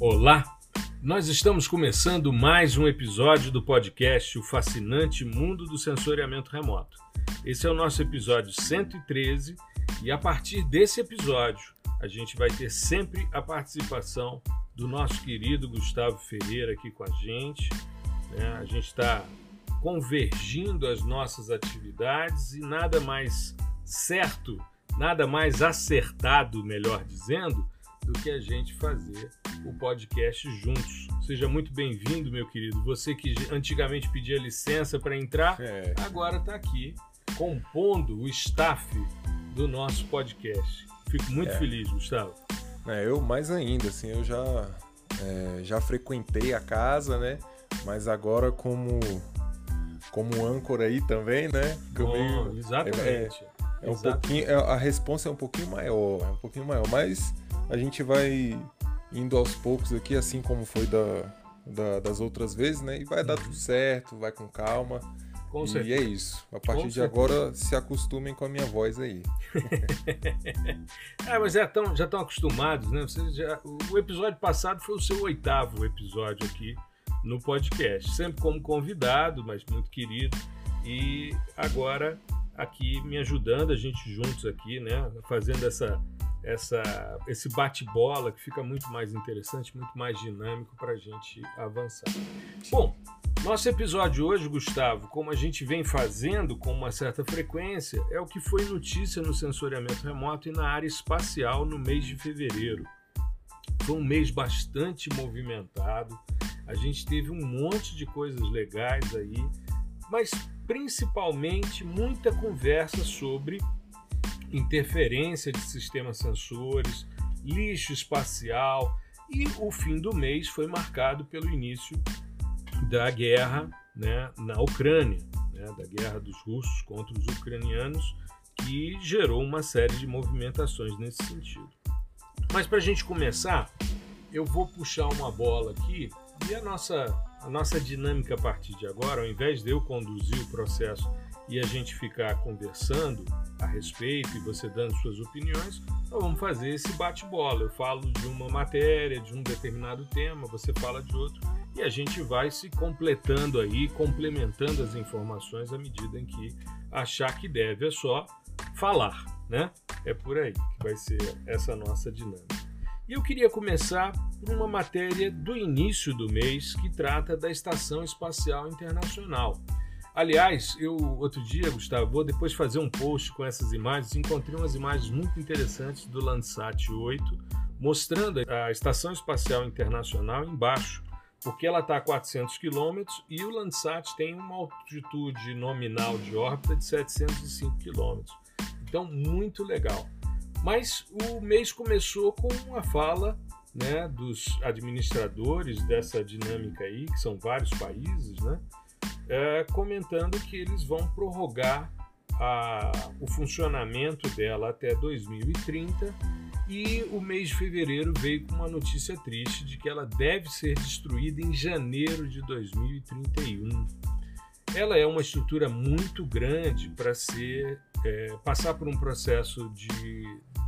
[0.00, 0.44] Olá!
[1.02, 6.96] Nós estamos começando mais um episódio do podcast O Fascinante Mundo do Sensoriamento Remoto.
[7.44, 9.56] Esse é o nosso episódio 113
[10.00, 14.40] e a partir desse episódio a gente vai ter sempre a participação
[14.72, 17.68] do nosso querido Gustavo Ferreira aqui com a gente.
[18.30, 18.52] Né?
[18.52, 19.24] A gente está
[19.82, 24.64] convergindo as nossas atividades e nada mais certo,
[24.96, 27.68] nada mais acertado, melhor dizendo,
[28.04, 29.28] do que a gente fazer
[29.64, 31.08] o podcast juntos.
[31.26, 32.82] Seja muito bem-vindo, meu querido.
[32.84, 35.94] Você que antigamente pedia licença para entrar, é.
[35.98, 36.94] agora está aqui
[37.36, 38.84] compondo o staff
[39.54, 40.86] do nosso podcast.
[41.10, 41.58] Fico muito é.
[41.58, 42.34] feliz, Gustavo.
[42.86, 44.68] É, eu mais ainda, assim, eu já,
[45.22, 47.38] é, já frequentei a casa, né?
[47.84, 48.98] Mas agora como
[50.10, 51.78] como âncora aí também, né?
[51.90, 52.98] Bom, meio, exatamente.
[53.02, 53.28] É,
[53.82, 57.34] é, um pouquinho, é, a resposta é um pouquinho maior, é um pouquinho maior, mas
[57.68, 58.58] a gente vai
[59.12, 61.32] indo aos poucos aqui, assim como foi da,
[61.66, 63.00] da das outras vezes, né?
[63.00, 65.00] E vai dar tudo certo, vai com calma.
[65.50, 66.02] Com e certeza.
[66.02, 66.46] é isso.
[66.52, 67.04] A partir com de certeza.
[67.04, 69.22] agora, se acostumem com a minha voz aí.
[71.26, 73.06] é, mas já estão já estão acostumados, né?
[73.32, 73.58] Já,
[73.90, 76.74] o episódio passado foi o seu oitavo episódio aqui
[77.24, 80.36] no podcast, sempre como convidado, mas muito querido.
[80.84, 82.18] E agora
[82.56, 85.10] aqui me ajudando, a gente juntos aqui, né?
[85.28, 86.00] Fazendo essa
[86.42, 86.82] essa,
[87.26, 92.10] esse bate-bola que fica muito mais interessante, muito mais dinâmico para a gente avançar.
[92.70, 92.96] Bom,
[93.44, 98.26] nosso episódio hoje, Gustavo, como a gente vem fazendo com uma certa frequência, é o
[98.26, 102.84] que foi notícia no sensoriamento remoto e na área espacial no mês de fevereiro.
[103.82, 106.18] Foi um mês bastante movimentado,
[106.66, 109.36] a gente teve um monte de coisas legais aí,
[110.10, 110.30] mas
[110.66, 113.58] principalmente muita conversa sobre
[114.52, 117.06] interferência de sistemas sensores,
[117.44, 118.98] lixo espacial
[119.30, 122.00] e o fim do mês foi marcado pelo início
[122.90, 125.18] da guerra né, na Ucrânia,
[125.52, 128.16] né, da guerra dos russos contra os ucranianos,
[128.56, 131.68] que gerou uma série de movimentações nesse sentido.
[132.52, 133.70] Mas para a gente começar,
[134.32, 136.08] eu vou puxar uma bola aqui
[136.48, 137.06] e a nossa,
[137.42, 141.10] a nossa dinâmica a partir de agora, ao invés de eu conduzir o processo
[141.48, 143.24] e a gente ficar conversando
[143.60, 145.80] a respeito e você dando suas opiniões,
[146.10, 147.62] nós vamos fazer esse bate-bola.
[147.62, 151.40] Eu falo de uma matéria, de um determinado tema, você fala de outro
[151.76, 156.54] e a gente vai se completando aí, complementando as informações à medida em que
[156.90, 157.86] achar que deve.
[157.86, 158.26] É só
[158.74, 159.70] falar, né?
[160.04, 162.68] É por aí que vai ser essa nossa dinâmica.
[163.08, 164.12] E eu queria começar
[164.44, 169.58] por uma matéria do início do mês que trata da Estação Espacial Internacional.
[170.18, 174.16] Aliás, eu outro dia, Gustavo, vou depois fazer um post com essas imagens.
[174.16, 177.24] Encontrei umas imagens muito interessantes do Landsat 8,
[177.78, 181.04] mostrando a Estação Espacial Internacional embaixo,
[181.40, 186.74] porque ela está a 400 quilômetros e o Landsat tem uma altitude nominal de órbita
[186.74, 188.36] de 705 quilômetros.
[188.88, 190.04] Então, muito legal.
[190.64, 193.38] Mas o mês começou com uma fala
[193.72, 198.58] né, dos administradores dessa dinâmica aí, que são vários países, né?
[199.28, 201.92] É, comentando que eles vão prorrogar
[202.34, 206.14] a, o funcionamento dela até 2030
[206.68, 210.74] e o mês de fevereiro veio com uma notícia triste de que ela deve ser
[210.74, 213.86] destruída em janeiro de 2031.
[214.74, 220.24] Ela é uma estrutura muito grande para ser é, passar por um processo de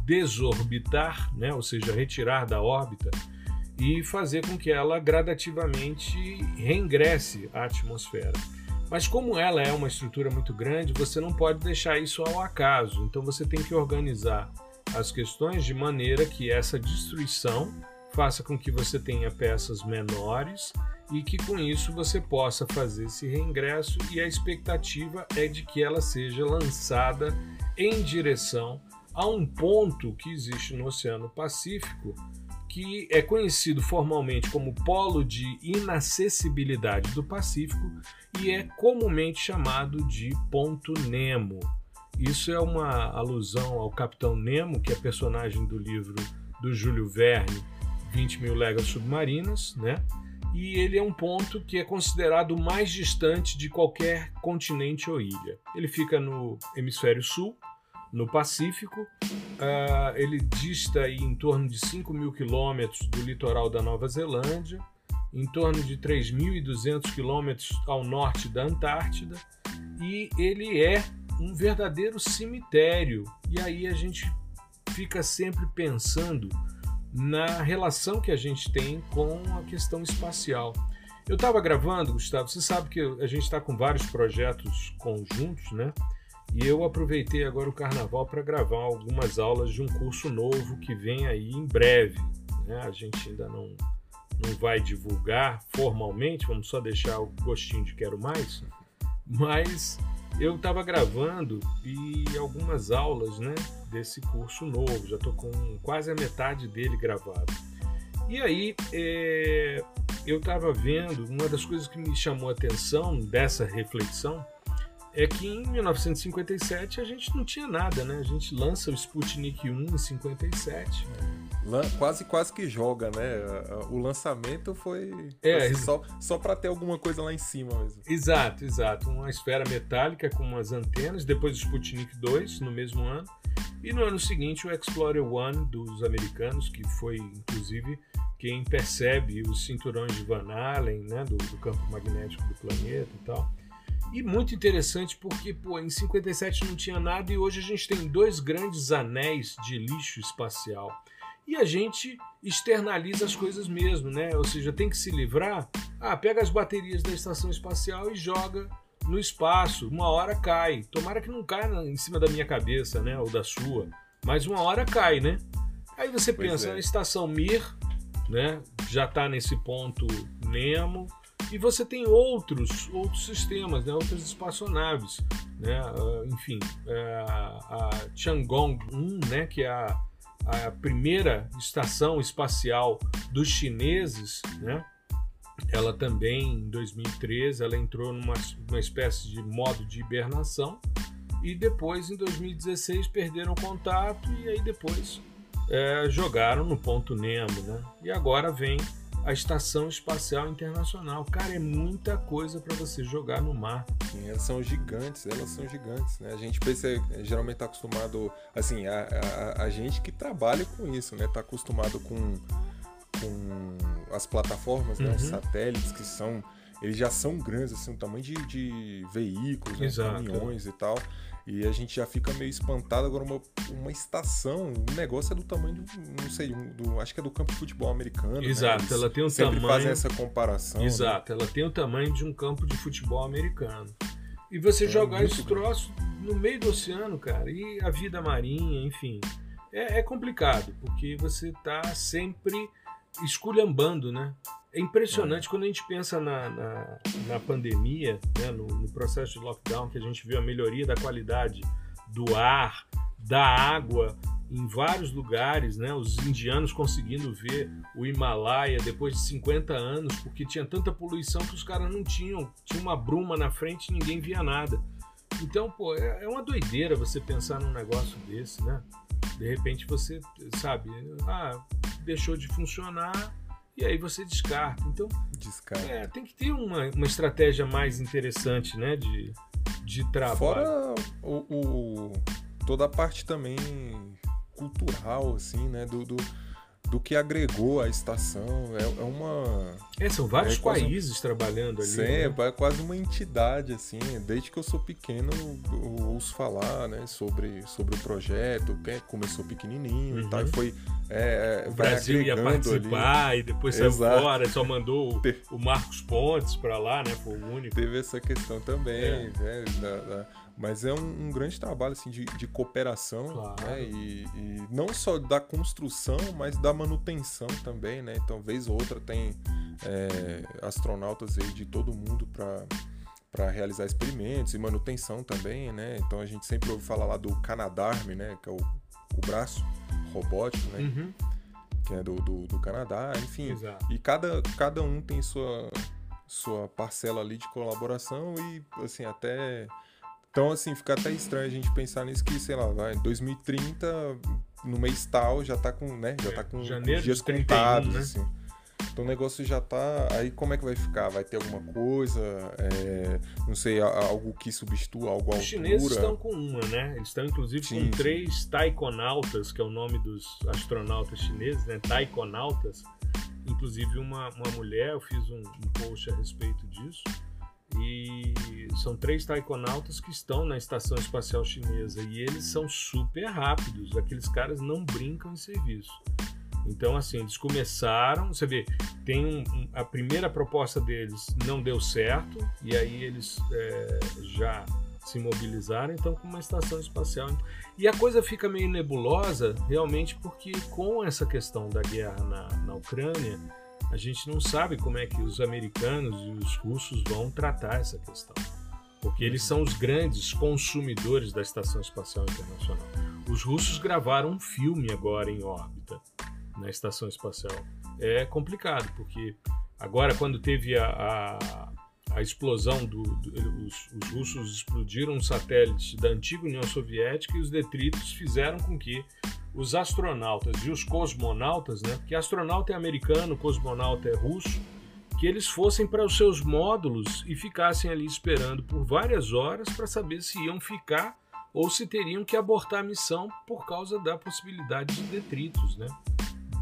[0.06, 3.10] desorbitar, né, ou seja, retirar da órbita
[3.80, 6.18] e fazer com que ela gradativamente
[6.56, 8.32] reingresse à atmosfera.
[8.90, 13.02] Mas como ela é uma estrutura muito grande, você não pode deixar isso ao acaso.
[13.04, 14.52] Então você tem que organizar
[14.94, 17.72] as questões de maneira que essa destruição
[18.12, 20.72] faça com que você tenha peças menores
[21.12, 25.82] e que com isso você possa fazer esse reingresso e a expectativa é de que
[25.82, 27.28] ela seja lançada
[27.78, 28.80] em direção
[29.14, 32.14] a um ponto que existe no Oceano Pacífico
[32.70, 37.90] que é conhecido formalmente como Polo de Inacessibilidade do Pacífico
[38.40, 41.58] e é comumente chamado de Ponto Nemo.
[42.16, 46.14] Isso é uma alusão ao Capitão Nemo, que é personagem do livro
[46.62, 47.60] do Júlio Verne,
[48.12, 49.96] 20 mil léguas submarinas, né?
[50.54, 55.58] E ele é um ponto que é considerado mais distante de qualquer continente ou ilha.
[55.74, 57.56] Ele fica no hemisfério sul,
[58.12, 59.02] no Pacífico.
[59.22, 64.78] Uh, ele dista aí em torno de 5 mil quilômetros do litoral da Nova Zelândia,
[65.32, 69.36] em torno de 3.200 quilômetros ao norte da Antártida,
[70.00, 71.04] e ele é
[71.40, 73.24] um verdadeiro cemitério.
[73.48, 74.30] E aí a gente
[74.90, 76.48] fica sempre pensando
[77.12, 80.72] na relação que a gente tem com a questão espacial.
[81.28, 85.92] Eu estava gravando, Gustavo, você sabe que a gente está com vários projetos conjuntos, né?
[86.54, 90.94] E eu aproveitei agora o carnaval para gravar algumas aulas de um curso novo que
[90.94, 92.18] vem aí em breve.
[92.66, 92.80] Né?
[92.84, 93.74] A gente ainda não,
[94.44, 98.64] não vai divulgar formalmente, vamos só deixar o gostinho de quero mais,
[99.26, 99.98] mas
[100.40, 103.54] eu estava gravando e algumas aulas né,
[103.90, 107.52] desse curso novo, já estou com quase a metade dele gravado.
[108.28, 109.84] E aí é,
[110.26, 114.44] eu estava vendo, uma das coisas que me chamou a atenção dessa reflexão
[115.12, 118.18] é que em 1957 a gente não tinha nada, né?
[118.18, 121.06] A gente lança o Sputnik 1 em 57.
[121.98, 123.42] Quase, quase que joga, né?
[123.90, 125.10] O lançamento foi
[125.42, 128.02] é, assim, só, só para ter alguma coisa lá em cima mesmo.
[128.06, 129.10] Exato, exato.
[129.10, 133.28] Uma esfera metálica com umas antenas, depois o Sputnik 2 no mesmo ano.
[133.82, 137.98] E no ano seguinte o Explorer 1 dos americanos, que foi inclusive
[138.38, 143.24] quem percebe os cinturões de Van Allen, né, do, do campo magnético do planeta e
[143.24, 143.50] tal.
[144.12, 148.08] E muito interessante porque, pô, em 57 não tinha nada e hoje a gente tem
[148.08, 150.90] dois grandes anéis de lixo espacial.
[151.46, 154.36] E a gente externaliza as coisas mesmo, né?
[154.36, 155.68] Ou seja, tem que se livrar.
[156.00, 158.68] Ah, pega as baterias da estação espacial e joga
[159.06, 159.88] no espaço.
[159.88, 160.84] Uma hora cai.
[160.90, 163.18] Tomara que não caia em cima da minha cabeça, né?
[163.18, 163.88] Ou da sua.
[164.24, 165.38] Mas uma hora cai, né?
[165.96, 166.72] Aí você pois pensa, é.
[166.72, 167.62] a estação Mir,
[168.28, 168.60] né?
[168.88, 170.06] Já está nesse ponto
[170.46, 171.06] Nemo
[171.52, 173.92] e você tem outros, outros sistemas, né?
[173.92, 175.20] outras espaçonaves.
[175.58, 175.80] Né?
[175.82, 179.46] Uh, enfim, uh, a Tiangong 1, né?
[179.46, 180.00] que é a,
[180.46, 182.98] a primeira estação espacial
[183.32, 184.84] dos chineses, né?
[185.72, 188.34] ela também, em 2013, ela entrou numa
[188.68, 190.80] uma espécie de modo de hibernação
[191.42, 195.20] e depois, em 2016, perderam contato e aí depois
[195.70, 197.82] é, jogaram no ponto Nemo, né?
[198.02, 198.76] E agora vem
[199.24, 201.24] a Estação Espacial Internacional.
[201.24, 203.84] Cara, é muita coisa para você jogar no mar.
[204.10, 206.32] Sim, elas são gigantes, elas são gigantes, né?
[206.32, 206.88] A gente pensa,
[207.22, 209.08] geralmente está acostumado, assim, a,
[209.56, 211.28] a, a, gente que trabalha com isso, né?
[211.28, 212.34] Tá acostumado com,
[213.20, 213.78] com
[214.12, 215.14] as plataformas, né?
[215.14, 215.30] Os uhum.
[215.30, 216.42] satélites que são,
[216.82, 219.90] eles já são grandes, assim, o tamanho de, de veículos, né?
[219.90, 220.96] caminhões e tal.
[221.46, 223.06] E a gente já fica meio espantado.
[223.06, 223.40] Agora, uma,
[223.70, 227.22] uma estação, um negócio é do tamanho de, não sei, um, do, acho que é
[227.22, 228.40] do campo de futebol americano.
[228.40, 228.46] Né?
[228.46, 228.88] Exato, né?
[228.92, 229.74] ela tem um sempre tamanho.
[229.74, 230.80] fazem essa comparação.
[230.80, 230.86] Né?
[230.86, 231.38] Exato, né?
[231.40, 233.86] ela tem o tamanho de um campo de futebol americano.
[234.50, 238.86] E você é jogar esse troço no meio do oceano, cara, e a vida marinha,
[238.86, 239.20] enfim.
[239.72, 242.68] É, é complicado, porque você está sempre
[243.22, 244.34] esculhambando, né?
[244.72, 245.50] É impressionante é.
[245.50, 249.98] quando a gente pensa na, na, na pandemia, né, no, no, processo de lockdown, que
[249.98, 251.60] a gente viu a melhoria da qualidade
[252.08, 252.86] do ar,
[253.18, 254.16] da água
[254.50, 260.44] em vários lugares, né, os indianos conseguindo ver o Himalaia depois de 50 anos, porque
[260.44, 264.20] tinha tanta poluição que os caras não tinham, tinha uma bruma na frente e ninguém
[264.20, 264.80] via nada.
[265.42, 268.82] Então, pô, é, é uma doideira você pensar num negócio desse, né?
[269.38, 270.20] De repente você,
[270.56, 270.90] sabe,
[271.26, 271.64] ah,
[272.04, 273.34] deixou de funcionar,
[273.76, 274.82] e aí você descarta.
[274.86, 275.08] Então,
[275.38, 275.86] descarta.
[275.86, 279.32] É, tem que ter uma, uma estratégia mais interessante, né, de,
[279.84, 280.36] de trabalho.
[280.36, 282.12] Fora o, o
[282.66, 283.56] toda a parte também
[284.54, 286.16] cultural, assim, né, do, do
[286.90, 288.64] do que agregou a estação.
[288.76, 289.76] É, é uma.
[289.98, 291.22] É, são vários é países um...
[291.22, 291.90] trabalhando ali.
[291.90, 292.24] Sim, né?
[292.24, 293.98] é quase uma entidade, assim.
[294.26, 295.30] Desde que eu sou pequeno,
[295.72, 300.22] eu ouço falar né, sobre, sobre o projeto, que começou pequenininho uhum.
[300.22, 300.52] e tal, e uhum.
[300.52, 300.74] foi.
[301.08, 303.40] É, é o Brasil ia participar ali.
[303.40, 304.22] e depois saiu Exato.
[304.22, 307.10] fora, só mandou o, o Marcos Pontes para lá, né?
[307.22, 307.74] Foi o único.
[307.74, 309.30] Teve essa questão também, é.
[309.38, 309.64] né?
[309.80, 310.26] Da, da
[310.60, 313.64] mas é um, um grande trabalho assim, de, de cooperação, claro.
[313.64, 313.82] né?
[313.82, 318.12] E, e, não só da construção, mas da manutenção também, né?
[318.22, 319.34] Então, vez ou outra tem
[319.86, 322.66] é, astronautas aí de todo mundo para
[323.32, 325.98] para realizar experimentos e manutenção também, né?
[325.98, 328.36] Então a gente sempre ouve falar lá do Canadarm, né?
[328.42, 329.64] Que é o, o braço
[330.12, 330.80] robótico, né?
[330.80, 331.14] Uhum.
[331.86, 333.52] Que é do, do, do Canadá, enfim.
[333.52, 333.86] Exato.
[333.88, 335.70] E cada, cada um tem sua,
[336.26, 339.68] sua parcela ali de colaboração e, assim, até
[340.30, 343.86] então, assim, fica até estranho a gente pensar nisso que, sei lá, vai, 2030,
[344.64, 346.16] no mês tal, já tá com, né?
[346.22, 348.00] Já tá com, Janeiro dias 31, contados, né?
[348.00, 348.26] assim.
[348.92, 350.08] Então o negócio já tá.
[350.12, 351.08] Aí como é que vai ficar?
[351.08, 352.20] Vai ter alguma coisa?
[352.58, 356.94] É, não sei, algo que substitua algo Os chineses estão com uma, né?
[356.96, 357.90] Eles estão inclusive sim, com sim.
[357.90, 361.78] três taikonautas, que é o nome dos astronautas chineses, né?
[361.80, 362.82] Taikonautas.
[363.46, 367.02] Inclusive uma, uma mulher, eu fiz um, um post a respeito disso
[367.78, 368.34] e
[368.82, 373.96] são três taikonautas que estão na estação espacial chinesa e eles são super rápidos.
[373.96, 375.92] Aqueles caras não brincam em serviço.
[376.66, 378.64] Então, assim, eles começaram, você vê,
[379.04, 384.00] tem um, a primeira proposta deles não deu certo, e aí eles é,
[384.36, 384.64] já
[385.04, 387.28] se mobilizaram, então, com uma estação espacial.
[387.78, 392.74] E a coisa fica meio nebulosa, realmente, porque com essa questão da guerra na, na
[392.74, 393.38] Ucrânia,
[393.90, 397.98] a gente não sabe como é que os americanos e os russos vão tratar essa
[397.98, 398.34] questão.
[399.00, 402.86] Porque eles são os grandes consumidores da Estação Espacial Internacional.
[403.28, 406.00] Os russos gravaram um filme agora em órbita
[406.58, 407.54] na Estação Espacial.
[407.98, 409.34] É complicado, porque
[409.78, 411.72] agora, quando teve a, a,
[412.14, 417.40] a explosão do, do os, os, russos explodiram um satélite da antiga União Soviética e
[417.40, 419.04] os detritos fizeram com que
[419.54, 424.60] os astronautas e os cosmonautas, né, que astronauta é americano, cosmonauta é russo,
[425.18, 429.86] que eles fossem para os seus módulos e ficassem ali esperando por várias horas para
[429.86, 431.18] saber se iam ficar
[431.52, 435.86] ou se teriam que abortar a missão por causa da possibilidade de detritos, né?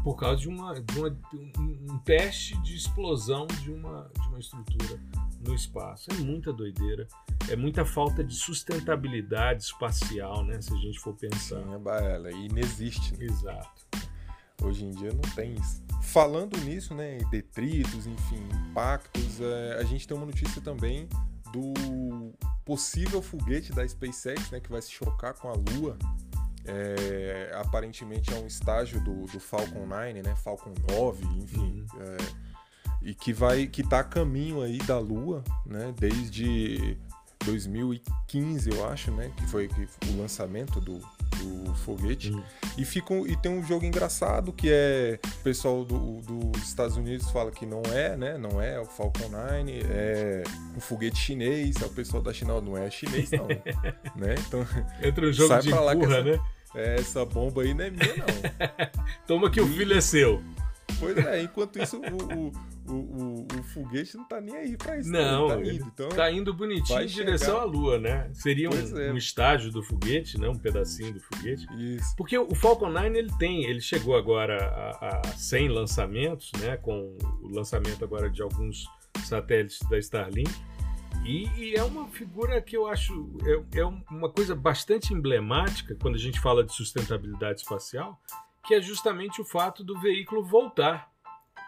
[0.03, 4.39] Por causa de, uma, de uma, um, um teste de explosão de uma, de uma
[4.39, 4.99] estrutura
[5.45, 6.09] no espaço.
[6.11, 7.07] É muita doideira.
[7.49, 10.61] É muita falta de sustentabilidade espacial, né?
[10.61, 11.61] Se a gente for pensar.
[11.63, 13.17] Sim, é, ela inexiste.
[13.17, 13.25] Né?
[13.25, 13.87] Exato.
[14.61, 15.81] Hoje em dia não tem isso.
[16.01, 21.07] Falando nisso, né, detritos, enfim, impactos, é, a gente tem uma notícia também
[21.53, 22.33] do
[22.65, 25.97] possível foguete da SpaceX, né, que vai se chocar com a Lua.
[26.71, 32.01] É, aparentemente é um estágio do, do, Falcon 9, né, Falcon 9, enfim, uhum.
[32.01, 32.17] é,
[33.01, 36.95] e que vai que está a caminho aí da Lua, né, desde
[37.45, 39.67] 2015, eu acho, né, que foi
[40.11, 42.31] o lançamento do, do foguete.
[42.31, 42.43] Uhum.
[42.77, 45.19] E, fica, e tem um jogo engraçado que é.
[45.23, 48.37] O pessoal do, dos Estados Unidos fala que não é, né?
[48.37, 50.43] Não é, o Falcon 9, é
[50.75, 51.75] um foguete chinês.
[51.81, 53.47] É o pessoal da China não é chinês, não.
[54.15, 54.35] né?
[54.47, 54.65] Então,
[55.01, 56.39] Entra um jogo de empurra, essa, né?
[56.79, 58.25] Essa bomba aí não é minha, não.
[59.27, 60.43] Toma que e, o filho é seu.
[60.99, 62.51] Pois é, enquanto isso, o, o
[62.91, 65.11] o, o, foguete não tá nem aí pra isso.
[65.11, 67.61] Não, tá indo, então tá indo bonitinho em direção chegar.
[67.61, 68.29] à Lua, né?
[68.33, 69.11] Seria um, é.
[69.11, 70.49] um, estágio do foguete, né?
[70.49, 71.65] Um pedacinho do foguete.
[71.77, 72.15] Isso.
[72.17, 76.77] Porque o Falcon 9 ele tem, ele chegou agora a, a 100 lançamentos, né?
[76.77, 78.85] Com o lançamento agora de alguns
[79.23, 80.51] satélites da Starlink.
[81.25, 86.15] E, e, é uma figura que eu acho é, é, uma coisa bastante emblemática quando
[86.15, 88.19] a gente fala de sustentabilidade espacial,
[88.65, 91.09] que é justamente o fato do veículo voltar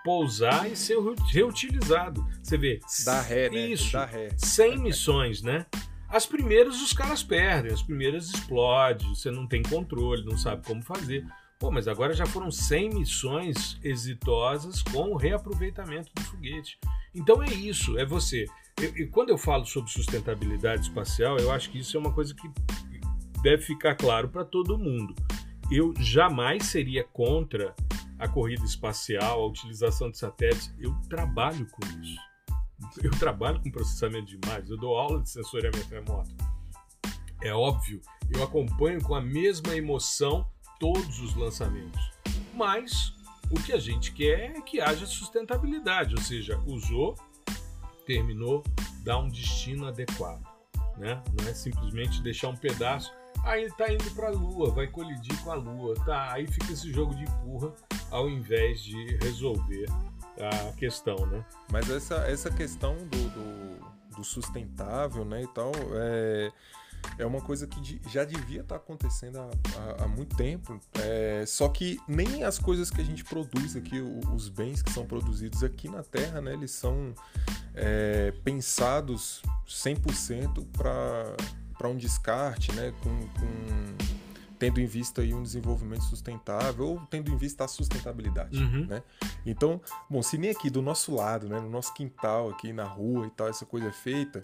[0.04, 0.98] pousar e ser
[1.32, 2.26] reutilizado.
[2.42, 2.80] Você vê.
[3.06, 3.68] Dá ré, né?
[3.68, 3.94] Isso.
[3.94, 4.30] Dá ré.
[4.38, 5.66] 100 missões, né?
[6.10, 10.84] As primeiras os caras perdem, as primeiras explodem, você não tem controle, não sabe como
[10.84, 11.26] fazer.
[11.58, 16.78] Pô, mas agora já foram 100 missões exitosas com o reaproveitamento do foguete.
[17.14, 18.46] Então é isso, é você.
[18.80, 22.50] E quando eu falo sobre sustentabilidade espacial, eu acho que isso é uma coisa que
[23.42, 25.16] deve ficar claro para todo mundo.
[25.72, 27.76] Eu jamais seria contra
[28.18, 30.74] a corrida espacial, a utilização de satélites.
[30.80, 32.18] Eu trabalho com isso.
[33.04, 36.32] Eu trabalho com processamento de imagens, eu dou aula de sensoriamento remoto.
[37.42, 40.48] É óbvio, eu acompanho com a mesma emoção
[40.80, 42.12] todos os lançamentos.
[42.54, 43.14] Mas
[43.50, 47.16] o que a gente quer é que haja sustentabilidade, ou seja, usou,
[48.14, 48.64] terminou,
[49.04, 50.42] dá um destino adequado.
[50.98, 51.22] Né?
[51.40, 53.12] Não é simplesmente deixar um pedaço
[53.44, 56.32] Aí tá indo para a Lua, vai colidir com a Lua, tá?
[56.32, 57.74] Aí fica esse jogo de empurra
[58.12, 59.88] ao invés de resolver
[60.40, 61.44] a questão, né?
[61.72, 66.52] Mas essa, essa questão do, do, do sustentável, né, e tal, é,
[67.18, 70.80] é uma coisa que já devia estar tá acontecendo há, há, há, muito tempo.
[71.00, 75.06] É, só que nem as coisas que a gente produz aqui, os bens que são
[75.06, 77.14] produzidos aqui na Terra, né, eles são
[77.74, 84.11] é, pensados 100% para um descarte, né, com, com,
[84.62, 88.86] tendo em vista aí um desenvolvimento sustentável ou tendo em vista a sustentabilidade, uhum.
[88.86, 89.02] né?
[89.44, 93.26] Então, bom, se nem aqui do nosso lado, né, no nosso quintal aqui na rua
[93.26, 94.40] e tal, essa coisa é feita,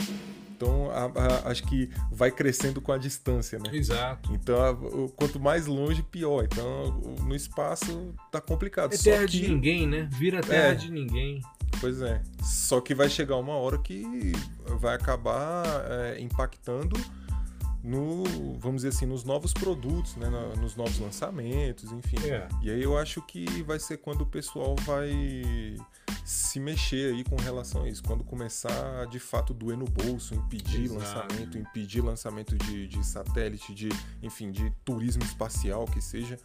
[0.49, 3.69] então a, a, acho que vai crescendo com a distância, né?
[3.71, 4.33] Exato.
[4.33, 4.75] Então, a,
[5.15, 6.45] quanto mais longe, pior.
[6.45, 8.95] Então, no espaço tá complicado.
[8.95, 9.39] É terra que...
[9.39, 10.09] de ninguém, né?
[10.13, 10.73] Vira terra é.
[10.73, 11.41] de ninguém.
[11.79, 12.23] Pois é.
[12.41, 14.31] Só que vai chegar uma hora que
[14.79, 16.99] vai acabar é, impactando
[17.83, 18.23] no,
[18.59, 20.29] vamos dizer assim, nos novos produtos, né,
[20.59, 22.17] nos novos lançamentos, enfim.
[22.27, 22.47] É.
[22.61, 25.09] E aí eu acho que vai ser quando o pessoal vai
[26.25, 30.85] se mexer aí com relação a isso, quando começar de fato doer no bolso, impedir
[30.85, 30.99] Exato.
[30.99, 33.89] lançamento, impedir lançamento de, de satélite, de,
[34.21, 36.37] enfim, de turismo espacial que seja.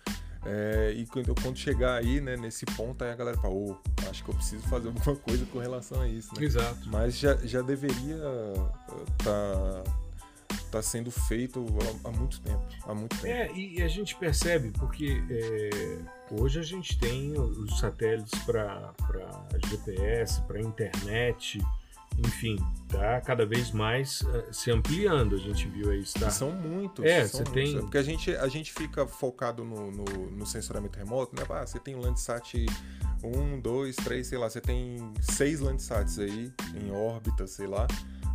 [0.45, 3.77] É, e quando, quando chegar aí, né, nesse ponto, aí a galera fala, oh,
[4.11, 6.35] acho que eu preciso fazer alguma coisa com relação a isso.
[6.37, 6.45] Né?
[6.45, 6.89] Exato.
[6.89, 8.17] Mas já, já deveria
[9.19, 9.31] estar.
[9.31, 10.01] Uh, tá
[10.73, 11.64] está sendo feito
[12.05, 12.64] há, há, muito tempo.
[12.87, 13.26] Há muito tempo.
[13.26, 15.99] É, e a gente percebe, porque é,
[16.31, 18.95] hoje a gente tem os satélites para
[19.69, 21.61] GPS, para internet,
[22.19, 22.57] enfim,
[22.88, 25.35] tá cada vez mais uh, se ampliando.
[25.35, 26.31] A gente viu aí está.
[26.31, 27.05] São muitos.
[27.05, 27.76] É, você tem.
[27.76, 31.47] É porque a gente, a gente fica focado no, no, no sensoramento remoto, né?
[31.49, 32.67] Ah, você tem um Landsat
[33.23, 37.87] 1, 2, 3, sei lá, você tem seis Landsats aí em órbita, sei lá.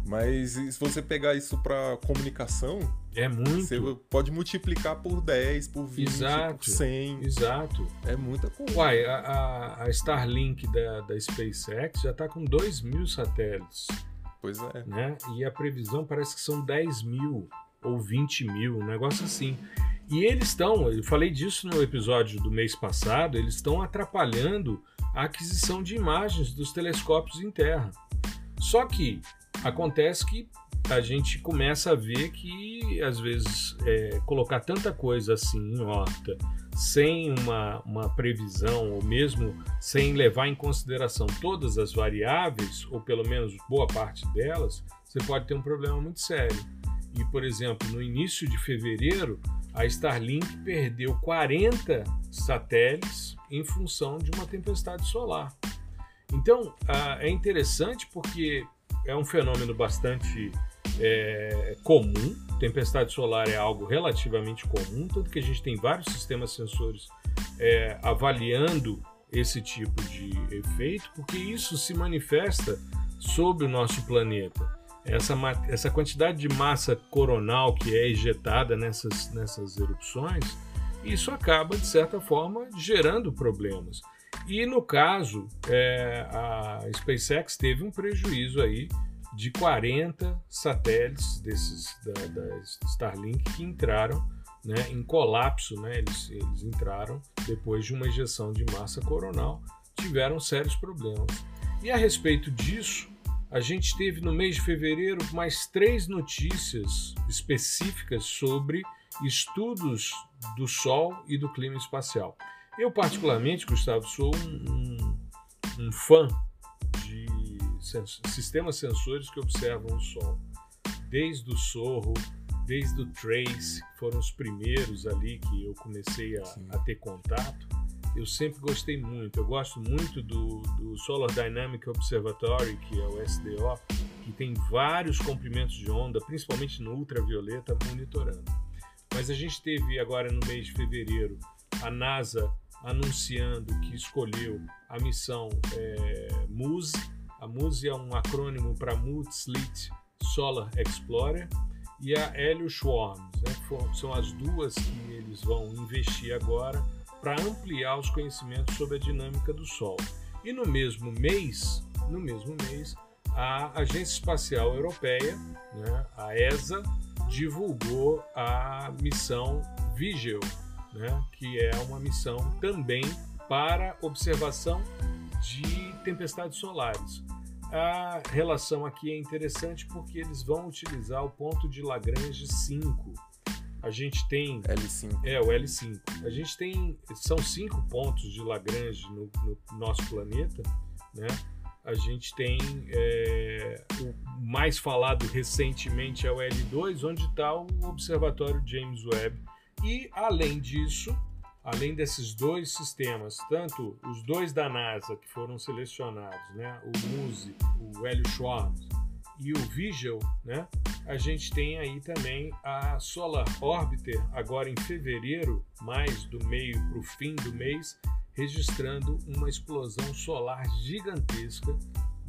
[0.07, 2.79] Mas se você pegar isso para comunicação,
[3.13, 3.67] é muito.
[3.67, 7.23] Você pode multiplicar por 10, por 20, exato, por 100.
[7.23, 7.87] Exato.
[8.05, 8.73] É muita coisa.
[8.73, 13.87] Uai, a, a Starlink da, da SpaceX já está com 2 mil satélites.
[14.41, 14.83] Pois é.
[14.85, 15.17] Né?
[15.35, 17.49] E a previsão parece que são 10 mil
[17.83, 19.57] ou 20 mil, um negócio assim.
[20.09, 24.81] E eles estão, eu falei disso no episódio do mês passado, eles estão atrapalhando
[25.13, 27.91] a aquisição de imagens dos telescópios em terra.
[28.59, 29.21] Só que
[29.63, 30.47] Acontece que
[30.89, 36.37] a gente começa a ver que, às vezes, é, colocar tanta coisa assim em horta,
[36.75, 43.27] sem uma, uma previsão, ou mesmo sem levar em consideração todas as variáveis, ou pelo
[43.27, 46.57] menos boa parte delas, você pode ter um problema muito sério.
[47.19, 49.39] E, por exemplo, no início de fevereiro,
[49.73, 55.53] a Starlink perdeu 40 satélites em função de uma tempestade solar.
[56.33, 58.65] Então, ah, é interessante porque
[59.05, 60.51] é um fenômeno bastante
[60.99, 62.35] é, comum.
[62.59, 67.07] Tempestade solar é algo relativamente comum, tanto que a gente tem vários sistemas sensores
[67.59, 69.01] é, avaliando
[69.31, 72.79] esse tipo de efeito, porque isso se manifesta
[73.19, 74.77] sobre o nosso planeta.
[75.05, 75.35] Essa,
[75.69, 80.57] essa quantidade de massa coronal que é ejetada nessas, nessas erupções,
[81.03, 84.01] isso acaba, de certa forma, gerando problemas.
[84.45, 88.87] E no caso, é, a SpaceX teve um prejuízo aí
[89.35, 94.27] de 40 satélites desses da, da Starlink que entraram
[94.63, 99.61] né, em colapso, né, eles, eles entraram depois de uma injeção de massa coronal,
[99.95, 101.27] tiveram sérios problemas.
[101.81, 103.07] E a respeito disso,
[103.49, 108.81] a gente teve no mês de fevereiro mais três notícias específicas sobre
[109.23, 110.11] estudos
[110.57, 112.37] do Sol e do clima espacial.
[112.77, 116.27] Eu, particularmente, Gustavo, sou um, um, um fã
[117.03, 117.25] de
[117.79, 120.39] sens sistemas sensores que observam o Sol.
[121.09, 122.13] Desde o Sorro,
[122.67, 127.67] desde o Trace, que foram os primeiros ali que eu comecei a, a, ter contato.
[128.15, 129.39] Eu sempre gostei muito.
[129.39, 133.79] Eu gosto muito do, do Solar Dynamic Observatory, que é o SDO,
[134.23, 138.45] que tem vários comprimentos de onda, principalmente no ultravioleta, monitorando.
[139.15, 141.39] Mas a gente teve agora no mês de fevereiro
[141.81, 142.51] a NASA
[142.83, 146.97] anunciando que escolheu a missão é, MUSE.
[147.39, 149.89] A MUSE é um acrônimo para Multislit
[150.23, 151.47] Solar Explorer
[151.99, 153.55] e a Helio Schwarms, né,
[153.93, 156.83] são as duas que eles vão investir agora
[157.21, 159.97] para ampliar os conhecimentos sobre a dinâmica do Sol.
[160.43, 162.95] E no mesmo mês, no mesmo mês,
[163.31, 165.35] a Agência Espacial Europeia,
[165.73, 166.81] né, a ESA,
[167.29, 169.61] divulgou a missão
[169.95, 170.39] Vigil,
[170.97, 173.03] né, que é uma missão também
[173.47, 174.81] para observação
[175.41, 177.23] de tempestades solares.
[177.71, 183.13] A relação aqui é interessante porque eles vão utilizar o ponto de Lagrange 5.
[183.83, 184.61] A gente tem.
[184.63, 185.19] L5.
[185.23, 185.99] É, o L5.
[186.25, 186.97] A gente tem.
[187.13, 190.63] São cinco pontos de Lagrange no, no nosso planeta,
[191.13, 191.27] né?
[191.83, 192.57] A gente tem
[192.89, 199.39] é, o mais falado recentemente é o L2, onde está o Observatório James Webb,
[199.83, 201.15] e, além disso,
[201.63, 207.55] além desses dois sistemas, tanto os dois da NASA que foram selecionados, né, o MUSE,
[207.79, 208.87] o Hélio Schwartz
[209.39, 210.67] e o Vigil, né,
[211.05, 216.99] a gente tem aí também a Solar Orbiter, agora em fevereiro, mais do meio para
[216.99, 217.99] o fim do mês,
[218.33, 221.77] registrando uma explosão solar gigantesca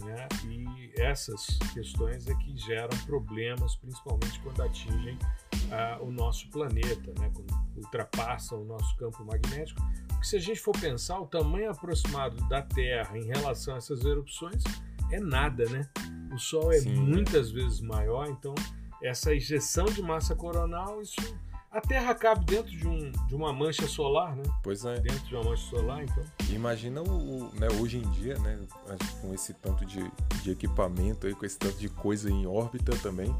[0.04, 0.28] né?
[0.44, 5.18] E essas questões é que geram problemas, principalmente quando atingem
[5.70, 7.30] ah, o nosso planeta, né?
[7.34, 9.80] quando ultrapassam o nosso campo magnético.
[10.08, 14.04] Porque se a gente for pensar, o tamanho aproximado da Terra em relação a essas
[14.04, 14.62] erupções
[15.10, 15.88] é nada, né?
[16.32, 17.62] O Sol é Sim, muitas né?
[17.62, 18.54] vezes maior, então
[19.02, 21.20] essa injeção de massa coronal, isso
[21.70, 24.42] a Terra cabe dentro de, um, de uma mancha solar, né?
[24.62, 24.98] Pois é.
[25.00, 26.24] Dentro de uma mancha solar, então.
[26.50, 28.58] Imagina o, né, hoje em dia, né,
[29.20, 30.10] com esse tanto de,
[30.42, 33.34] de equipamento aí, com esse tanto de coisa em órbita também.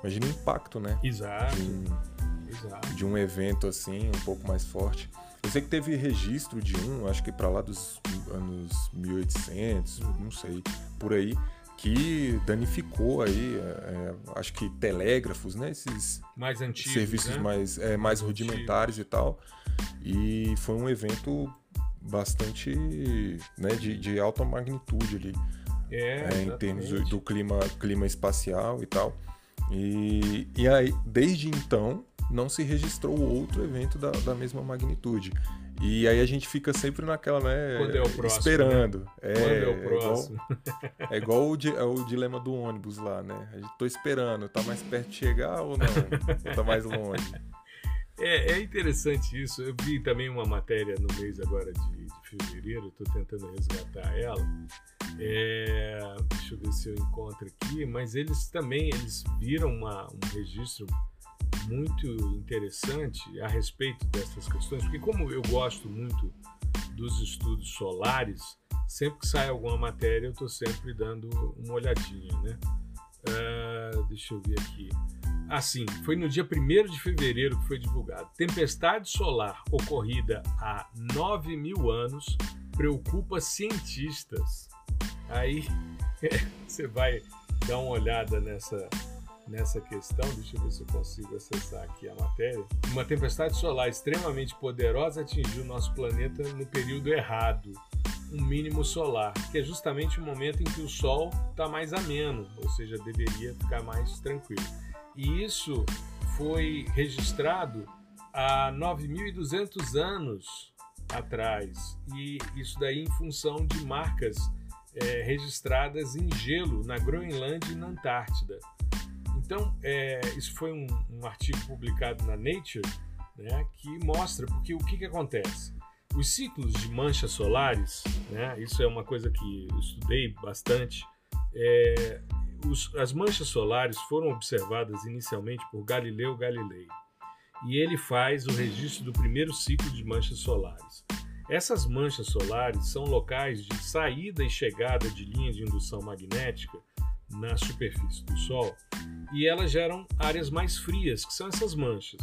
[0.00, 0.98] Imagina o impacto, né?
[1.02, 1.56] Exato.
[1.56, 2.18] De
[2.50, 2.94] Exato.
[2.94, 5.10] de um evento assim, um pouco mais forte.
[5.42, 8.00] Eu sei que teve registro de um, acho que para lá dos
[8.32, 10.62] anos 1800, não sei,
[10.98, 11.34] por aí,
[11.78, 15.70] que danificou aí, é, é, acho que telégrafos, né?
[15.70, 17.38] Esses mais antigos, serviços né?
[17.38, 19.38] mais, é, mais rudimentares e tal.
[20.02, 21.50] E foi um evento
[22.00, 22.74] bastante
[23.56, 25.34] né, de, de alta magnitude ali.
[25.90, 29.16] É, é, em termos do, do, clima, clima espacial e tal.
[29.70, 35.32] E, e aí, desde então, não se registrou outro evento da, da mesma magnitude.
[35.80, 37.78] E aí a gente fica sempre naquela, né?
[37.78, 38.98] Quando é o próximo, esperando.
[39.00, 39.06] Né?
[39.22, 40.40] É, Quando é o próximo.
[40.48, 43.48] É igual, é igual o, di, é o, dilema do ônibus lá, né?
[43.52, 45.86] A gente tô esperando, tá mais perto de chegar ou não?
[45.86, 47.32] ou tá mais longe?
[48.20, 49.62] É, é interessante isso.
[49.62, 54.44] Eu vi também uma matéria no mês agora de, de fevereiro, estou tentando resgatar ela.
[55.20, 60.34] É, deixa eu ver se eu encontro aqui, mas eles também eles viram uma, um
[60.34, 60.86] registro
[61.66, 62.06] muito
[62.36, 66.32] interessante a respeito dessas questões, porque como eu gosto muito
[66.94, 68.42] dos estudos solares,
[68.86, 72.58] sempre que sai alguma matéria eu estou sempre dando uma olhadinha, né?
[73.28, 74.88] Uh, deixa eu ver aqui.
[75.48, 78.28] Assim, foi no dia 1 de fevereiro que foi divulgado.
[78.36, 82.36] Tempestade solar ocorrida há 9 mil anos
[82.76, 84.68] preocupa cientistas.
[85.28, 85.66] Aí
[86.66, 87.22] você vai
[87.66, 88.88] dar uma olhada nessa,
[89.48, 90.28] nessa questão.
[90.34, 92.64] Deixa eu ver se eu consigo acessar aqui a matéria.
[92.90, 97.72] Uma tempestade solar extremamente poderosa atingiu nosso planeta no período errado.
[98.32, 102.46] Um mínimo solar, que é justamente o momento em que o Sol está mais ameno,
[102.58, 104.64] ou seja, deveria ficar mais tranquilo.
[105.16, 105.84] E isso
[106.36, 107.86] foi registrado
[108.32, 110.72] há 9.200 anos
[111.12, 111.98] atrás.
[112.14, 114.36] E isso daí em função de marcas
[114.94, 118.58] é, registradas em gelo na Groenlândia e na Antártida.
[119.48, 122.86] Então, é, isso foi um, um, artigo publicado na Nature
[123.34, 125.72] né, que mostra, porque o que, que acontece?
[126.14, 131.02] Os ciclos de manchas solares, né, isso é uma coisa que eu estudei bastante,
[131.54, 132.20] é,
[132.66, 136.86] os, as manchas solares foram observadas inicialmente por Galileu Galilei
[137.66, 141.06] e ele faz o registro do primeiro ciclo de manchas solares.
[141.48, 146.78] Essas manchas solares são locais de saída e chegada de linha de indução magnética
[147.30, 148.74] na superfície do Sol
[149.32, 152.20] e elas geram áreas mais frias, que são essas manchas.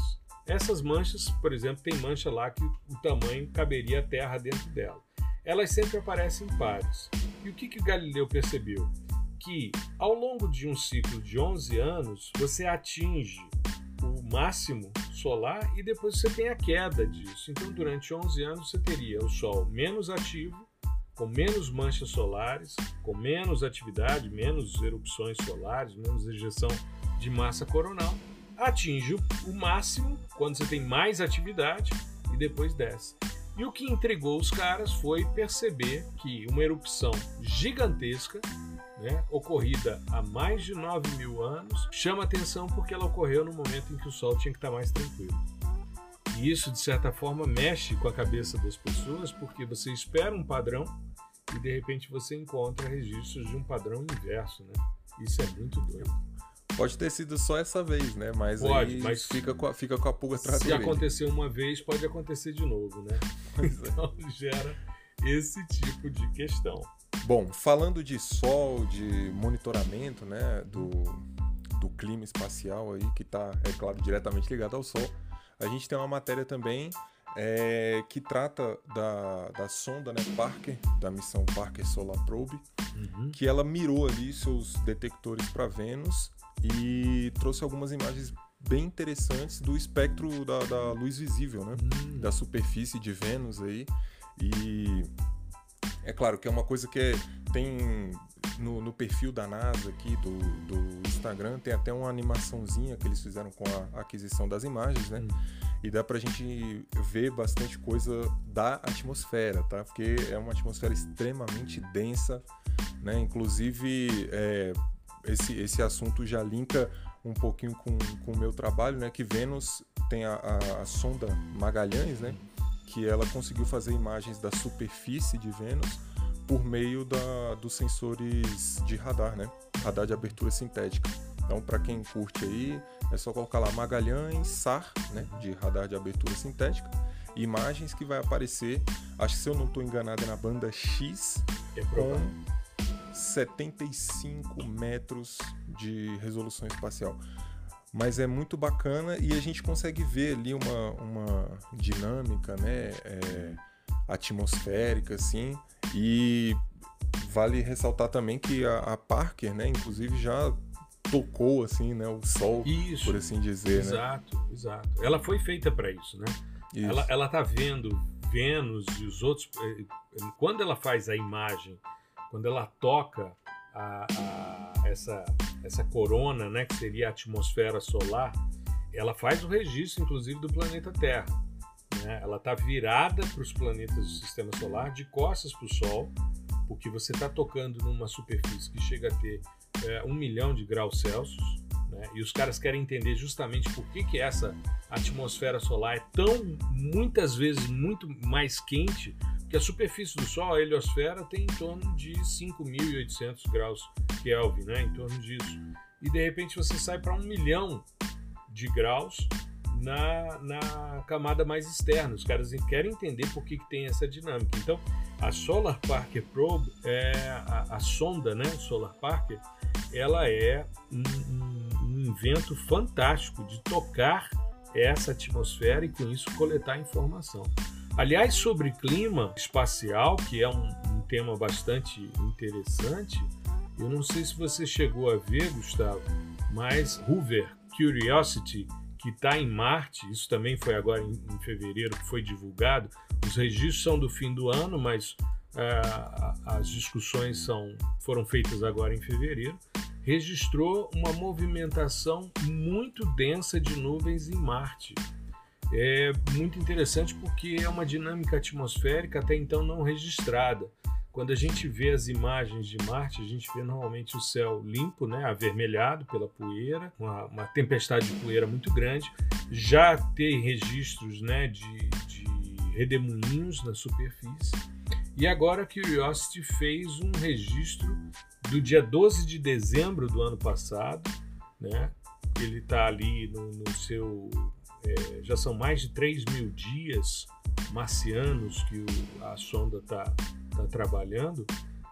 [0.47, 5.01] Essas manchas, por exemplo, tem mancha lá que o tamanho caberia a Terra dentro dela.
[5.43, 7.09] Elas sempre aparecem em pares.
[7.43, 8.91] E o que, que Galileu percebeu?
[9.45, 13.39] que ao longo de um ciclo de 11 anos você atinge
[14.01, 17.51] o máximo solar e depois você tem a queda disso.
[17.51, 20.67] Então, durante 11 anos você teria o Sol menos ativo,
[21.15, 26.69] com menos manchas solares, com menos atividade, menos erupções solares, menos ejeção
[27.19, 28.13] de massa coronal.
[28.57, 29.15] Atinge
[29.47, 31.91] o máximo quando você tem mais atividade
[32.33, 33.15] e depois desce.
[33.57, 38.41] E o que intrigou os caras foi perceber que uma erupção gigantesca
[38.97, 43.93] né, ocorrida há mais de 9 mil anos, chama atenção porque ela ocorreu no momento
[43.93, 45.37] em que o Sol tinha que estar mais tranquilo.
[46.37, 50.43] E isso, de certa forma, mexe com a cabeça das pessoas, porque você espera um
[50.43, 50.83] padrão
[51.55, 54.63] e de repente você encontra registros de um padrão inverso.
[54.63, 54.73] Né?
[55.21, 56.11] Isso é muito doido.
[56.75, 58.33] Pode ter sido só essa vez, né?
[58.35, 61.79] Mas pode, mas fica com a, fica com a pulga atrás Se aconteceu uma vez,
[61.79, 63.17] pode acontecer de novo, né?
[63.57, 63.65] É.
[63.67, 64.75] Então gera
[65.23, 66.81] esse tipo de questão.
[67.25, 70.89] Bom, falando de sol, de monitoramento né, do,
[71.79, 75.09] do clima espacial aí, que está, é claro, diretamente ligado ao Sol,
[75.59, 76.89] a gente tem uma matéria também
[77.35, 82.59] é, que trata da, da sonda né, Parker, da missão Parker Solar Probe,
[82.95, 83.29] uhum.
[83.31, 86.31] que ela mirou ali seus detectores para Vênus
[86.63, 91.75] e trouxe algumas imagens bem interessantes do espectro da, da luz visível, né?
[91.81, 92.19] Uhum.
[92.19, 93.85] Da superfície de Vênus aí.
[94.41, 95.03] E
[96.05, 97.13] é claro que é uma coisa que
[97.51, 98.11] tem
[98.59, 100.37] no, no, perfil da NASA aqui, do,
[100.67, 103.63] do, Instagram, tem até uma animaçãozinha que eles fizeram com
[103.93, 105.19] a aquisição das imagens, né?
[105.19, 105.27] Hum.
[105.83, 109.83] E dá pra gente ver bastante coisa da atmosfera, tá?
[109.83, 112.41] Porque é uma atmosfera extremamente densa,
[113.01, 113.19] né?
[113.19, 114.73] Inclusive, é,
[115.25, 116.89] esse, esse assunto já linka
[117.23, 119.09] um pouquinho com, com o meu trabalho, né?
[119.09, 121.27] Que Vênus tem a, a, a sonda
[121.59, 122.35] Magalhães, né?
[122.95, 125.99] Que ela conseguiu fazer imagens da superfície de Vênus
[126.47, 129.51] por meio da, dos sensores de radar, né?
[129.83, 131.09] Radar de abertura sintética.
[131.43, 132.81] Então, para quem curte aí,
[133.11, 135.27] é só colocar lá Magalhães SAR, né?
[135.41, 136.89] De radar de abertura sintética.
[137.35, 138.81] Imagens que vai aparecer,
[139.19, 141.43] acho que se eu não estou enganado, é na banda X,
[141.75, 142.15] é com
[143.13, 147.19] 75 metros de resolução espacial
[147.95, 153.55] mas é muito bacana e a gente consegue ver ali uma, uma dinâmica né, é,
[154.05, 155.57] atmosférica assim
[155.93, 156.53] e
[157.29, 160.53] vale ressaltar também que a, a, Parker, né, inclusive já
[161.09, 164.47] tocou assim, né, o Sol, isso, por assim dizer, exato, né?
[164.51, 166.25] Exato, Ela foi feita para isso, né?
[166.73, 166.89] Isso.
[166.89, 167.97] Ela, ela tá vendo
[168.29, 169.49] Vênus e os outros.
[169.61, 169.85] Eh,
[170.37, 171.79] quando ela faz a imagem,
[172.29, 173.31] quando ela toca
[173.73, 175.23] a, a, essa,
[175.65, 178.31] essa corona, né, que seria a atmosfera solar,
[178.93, 181.25] ela faz o registro, inclusive, do planeta Terra.
[182.03, 182.19] Né?
[182.21, 186.11] Ela está virada para os planetas do Sistema Solar, de costas para o Sol,
[186.67, 189.41] porque você está tocando numa superfície que chega a ter
[189.85, 191.64] é, um milhão de graus Celsius.
[191.95, 192.07] Né?
[192.13, 194.55] E os caras querem entender justamente por que, que essa
[194.89, 199.15] atmosfera solar é tão, muitas vezes, muito mais quente
[199.49, 203.81] que a superfície do Sol, a heliosfera, tem em torno de 5.800 graus
[204.21, 204.81] Kelvin, né?
[204.81, 205.59] em torno disso.
[206.01, 207.83] E de repente você sai para um milhão
[208.49, 209.27] de graus
[209.81, 212.15] na, na camada mais externa.
[212.15, 214.57] Os caras querem entender por que, que tem essa dinâmica.
[214.57, 214.79] Então,
[215.21, 217.11] a Solar Parker Probe, é
[217.47, 219.39] a, a sonda né, Solar Parker,
[219.93, 221.03] ela é um,
[222.05, 224.29] invento fantástico de tocar
[224.73, 227.43] essa atmosfera e com isso coletar informação.
[227.97, 233.23] Aliás, sobre clima espacial, que é um, um tema bastante interessante,
[233.79, 236.01] eu não sei se você chegou a ver, Gustavo,
[236.51, 238.67] mas Hoover Curiosity,
[238.99, 242.89] que está em Marte, isso também foi agora em, em, fevereiro que foi divulgado.
[243.25, 245.11] Os registros são do fim do ano, mas
[245.55, 249.57] uh, as discussões são, foram feitas agora em fevereiro.
[250.05, 254.93] Registrou uma movimentação muito densa de nuvens em Marte
[255.73, 260.69] é muito interessante porque é uma dinâmica atmosférica até então não registrada.
[261.11, 265.07] Quando a gente vê as imagens de Marte, a gente vê normalmente o céu limpo,
[265.07, 269.09] né, avermelhado pela poeira, uma, uma tempestade de poeira muito grande.
[269.49, 272.25] Já tem registros né, de, de
[272.73, 274.51] redemoinhos na superfície.
[275.17, 277.87] E agora a Curiosity fez um registro
[278.55, 281.01] do dia 12 de dezembro do ano passado.
[281.59, 281.91] Né?
[282.39, 284.29] Ele está ali no, no seu
[284.85, 287.25] é, já são mais de 3 mil dias
[287.73, 290.03] marcianos que o, a sonda está
[290.55, 291.45] tá trabalhando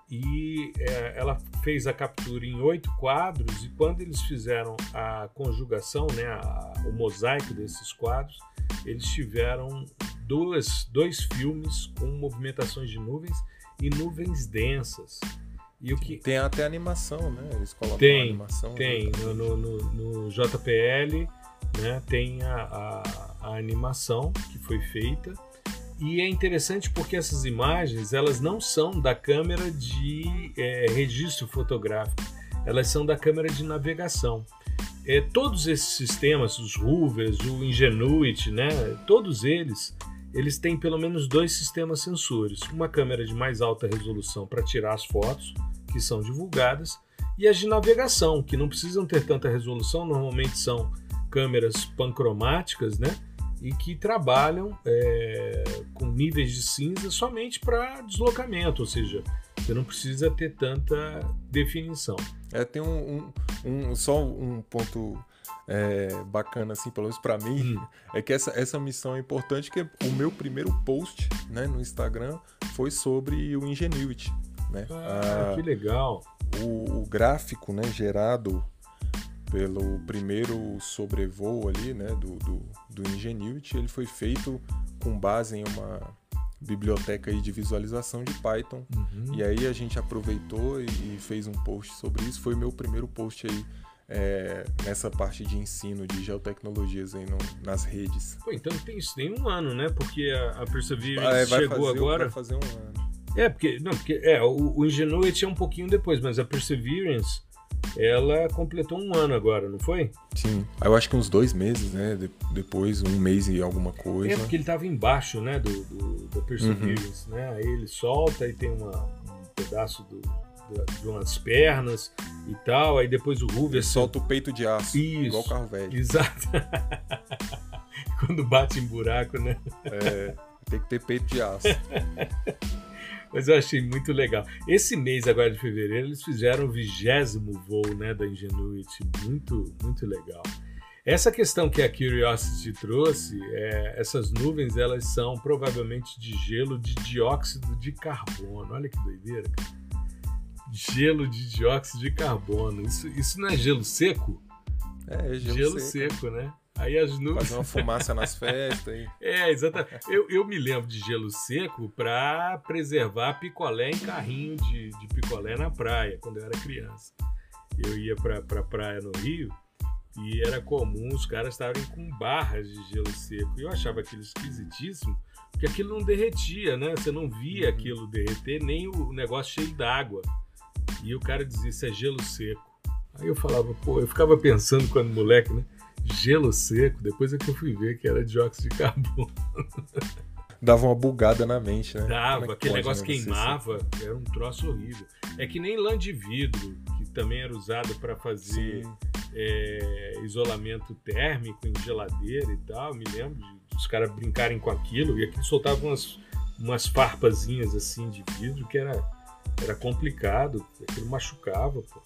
[0.10, 6.08] e é, ela fez a captura em oito quadros e quando eles fizeram a conjugação,
[6.15, 8.38] né, a, o mosaico desses quadros,
[8.86, 9.86] eles tiveram
[10.26, 13.36] duas, dois filmes com movimentações de nuvens
[13.82, 15.19] e nuvens densas.
[15.84, 17.50] E o que tem até animação, né?
[17.54, 18.74] Eles colocam tem, animação.
[18.74, 21.28] Tem no, no, no, no JPL
[21.82, 22.02] né?
[22.08, 25.34] tem a, a, a animação que foi feita
[26.00, 32.22] e é interessante porque essas imagens elas não são da câmera de é, registro fotográfico,
[32.65, 34.46] elas são da câmera de navegação.
[35.06, 38.69] É, todos esses sistemas, os Hoovers, o Ingenuity, né,
[39.06, 39.96] todos eles,
[40.34, 42.62] eles têm pelo menos dois sistemas sensores.
[42.72, 45.54] Uma câmera de mais alta resolução para tirar as fotos,
[45.93, 46.99] que são divulgadas,
[47.38, 50.91] e as de navegação, que não precisam ter tanta resolução, normalmente são
[51.32, 53.15] câmeras pancromáticas, né?
[53.62, 59.23] E que trabalham é, com níveis de cinza somente para deslocamento, ou seja,
[59.58, 62.17] você não precisa ter tanta definição.
[62.51, 63.32] É, tem um,
[63.65, 65.17] um, um só um ponto
[65.67, 67.88] é, bacana, assim, pelo menos para mim, hum.
[68.13, 72.38] é que essa, essa missão é importante, que o meu primeiro post né, no Instagram
[72.75, 74.32] foi sobre o Ingenuity.
[74.73, 74.88] Né?
[74.89, 76.21] Ah, a, que legal!
[76.62, 78.63] O, o, gráfico né, gerado
[79.51, 84.59] pelo primeiro sobrevoo ali, né, do, do, do Ingenuity, ele foi feito
[85.01, 86.01] com base em uma
[86.59, 88.86] biblioteca aí de visualização de Python.
[88.95, 89.36] Uhum.
[89.36, 92.41] E aí a gente aproveitou e, e, fez um post sobre isso.
[92.41, 93.65] Foi o meu primeiro post aí
[94.09, 98.38] é, nessa parte de ensino de geotecnologias aí no, nas redes.
[98.43, 99.89] Pô, então tem isso tem um ano, né?
[99.89, 102.23] Porque a, a Perseverance é, chegou fazer, agora.
[102.25, 103.13] Vai fazer um ano.
[103.36, 107.41] É, porque, não, porque é, o, o Ingenuity é um pouquinho depois, mas a Perseverance
[107.98, 110.10] ela completou um ano agora, não foi?
[110.36, 112.15] Sim, eu acho que uns dois meses, né?
[112.15, 114.34] De, depois, um mês e alguma coisa.
[114.34, 115.60] É porque ele estava embaixo, né?
[115.60, 117.36] Do, do, do Perseverance, uhum.
[117.36, 117.54] né?
[117.56, 120.22] Aí ele solta e tem uma, um pedaço do,
[121.02, 122.12] de umas pernas
[122.48, 122.98] e tal.
[122.98, 123.76] Aí depois o Hoover.
[123.76, 125.96] Ele solta o peito de aço, Isso, igual carro velho.
[125.96, 126.50] Exato.
[128.19, 129.58] Quando bate em buraco, né?
[129.86, 130.34] É,
[130.69, 131.67] tem que ter peito de aço.
[133.34, 134.46] Mas eu achei muito legal.
[134.67, 139.00] Esse mês agora de fevereiro eles fizeram o vigésimo voo né, da Ingenuity.
[139.24, 140.43] Muito, muito legal.
[141.06, 146.93] Essa questão que a Curiosity trouxe, é, essas nuvens elas são provavelmente de gelo de
[146.96, 148.74] dióxido de carbono.
[148.74, 149.84] Olha que doideira, cara.
[150.72, 152.84] Gelo de dióxido de carbono.
[152.84, 154.41] Isso, isso não é gelo seco?
[155.08, 156.13] É, é gelo, gelo seco.
[156.13, 156.54] seco, né?
[156.77, 157.43] Aí as nuvens.
[157.43, 158.88] Fazer uma fumaça nas festas.
[158.88, 159.07] Aí.
[159.21, 160.09] É, exatamente.
[160.09, 165.55] Eu, eu me lembro de gelo seco para preservar picolé em carrinho de, de picolé
[165.55, 167.13] na praia, quando eu era criança.
[167.83, 169.49] Eu ia para pra praia no Rio
[170.17, 173.51] e era comum os caras estarem com barras de gelo seco.
[173.57, 175.17] E eu achava aquilo esquisitíssimo,
[175.51, 176.93] porque aquilo não derretia, né?
[176.95, 177.73] Você não via uhum.
[177.73, 180.21] aquilo derreter, nem o negócio cheio d'água.
[181.03, 182.73] E o cara dizia: Isso é gelo seco.
[183.19, 185.63] Aí eu falava, pô, eu ficava pensando quando moleque, né?
[186.05, 189.31] Gelo seco, depois é que eu fui ver que era dióxido de carbono.
[190.63, 192.05] Dava uma bugada na mente, né?
[192.07, 195.05] Dava, é aquele negócio queimava, era um troço horrível.
[195.37, 198.87] É que nem lã de vidro, que também era usado para fazer
[199.33, 202.93] é, isolamento térmico em geladeira e tal.
[202.93, 206.17] Me lembro de, os caras brincarem com aquilo e aquilo soltava umas,
[206.57, 209.03] umas farpazinhas assim de vidro que era,
[209.61, 212.01] era complicado, aquilo machucava, pô.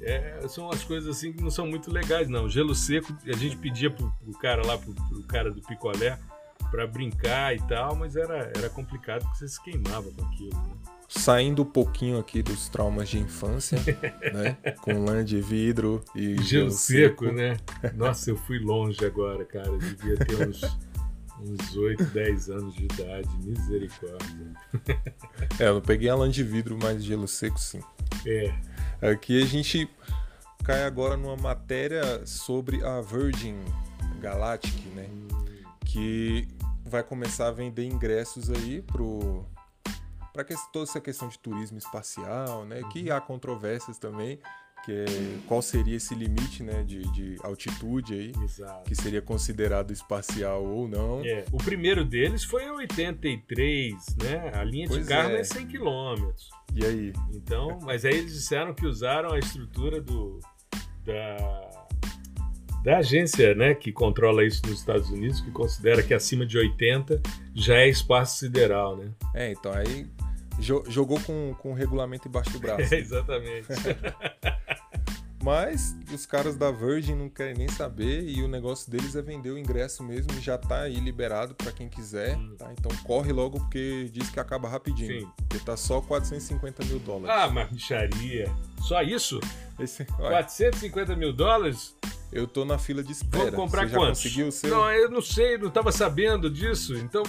[0.00, 2.48] É, são as coisas assim que não são muito legais, não.
[2.48, 6.18] Gelo seco, a gente pedia pro, pro cara lá, pro, pro cara do picolé,
[6.70, 10.50] para brincar e tal, mas era, era complicado porque você se queimava com aquilo.
[10.50, 10.74] Né?
[11.08, 13.78] Saindo um pouquinho aqui dos traumas de infância,
[14.34, 14.56] né?
[14.82, 17.56] Com lã de vidro e gelo, gelo seco, seco, né?
[17.94, 19.68] Nossa, eu fui longe agora, cara.
[19.68, 20.62] Eu devia ter uns,
[21.40, 23.28] uns 8, 10 anos de idade.
[23.44, 24.52] Misericórdia.
[25.60, 27.80] É, eu não peguei a lã de vidro, mas gelo seco sim.
[28.26, 28.52] É.
[29.02, 29.88] Aqui a gente
[30.64, 33.56] cai agora numa matéria sobre a Virgin
[34.20, 35.06] Galactic, né?
[35.84, 36.48] Que
[36.84, 39.44] vai começar a vender ingressos aí pro
[40.32, 42.82] para toda essa questão de turismo espacial, né?
[42.92, 44.38] Que há controvérsias também,
[44.86, 45.04] que é,
[45.48, 48.88] qual seria esse limite, né, de, de altitude aí, Exato.
[48.88, 51.24] que seria considerado espacial ou não.
[51.24, 54.52] É, o primeiro deles foi 83, né?
[54.54, 55.40] A linha pois de carga é.
[55.40, 56.30] é 100 km.
[56.72, 57.12] E aí?
[57.34, 60.38] Então, mas aí eles disseram que usaram a estrutura do
[61.04, 61.70] da
[62.84, 67.20] da agência né, que controla isso nos Estados Unidos, que considera que acima de 80
[67.52, 69.10] já é espaço sideral, né?
[69.34, 70.06] É, então aí
[70.60, 72.94] jogou com, com o regulamento embaixo do braço.
[72.94, 73.68] É, exatamente.
[75.46, 79.50] Mas os caras da Virgin não querem nem saber e o negócio deles é vender
[79.50, 82.56] o ingresso mesmo e já tá aí liberado para quem quiser, hum.
[82.58, 82.68] tá?
[82.72, 85.20] Então corre logo porque diz que acaba rapidinho.
[85.20, 85.30] Sim.
[85.36, 87.30] Porque tá só 450 mil dólares.
[87.30, 88.52] Ah, mas bicharia.
[88.80, 89.38] Só isso?
[89.78, 91.94] Esse, 450 mil dólares?
[92.32, 93.44] Eu tô na fila de espera.
[93.44, 94.22] Vou comprar Você quantos?
[94.22, 94.68] conseguiu o seu?
[94.68, 96.96] Não, eu não sei, não tava sabendo disso.
[96.96, 97.22] Então,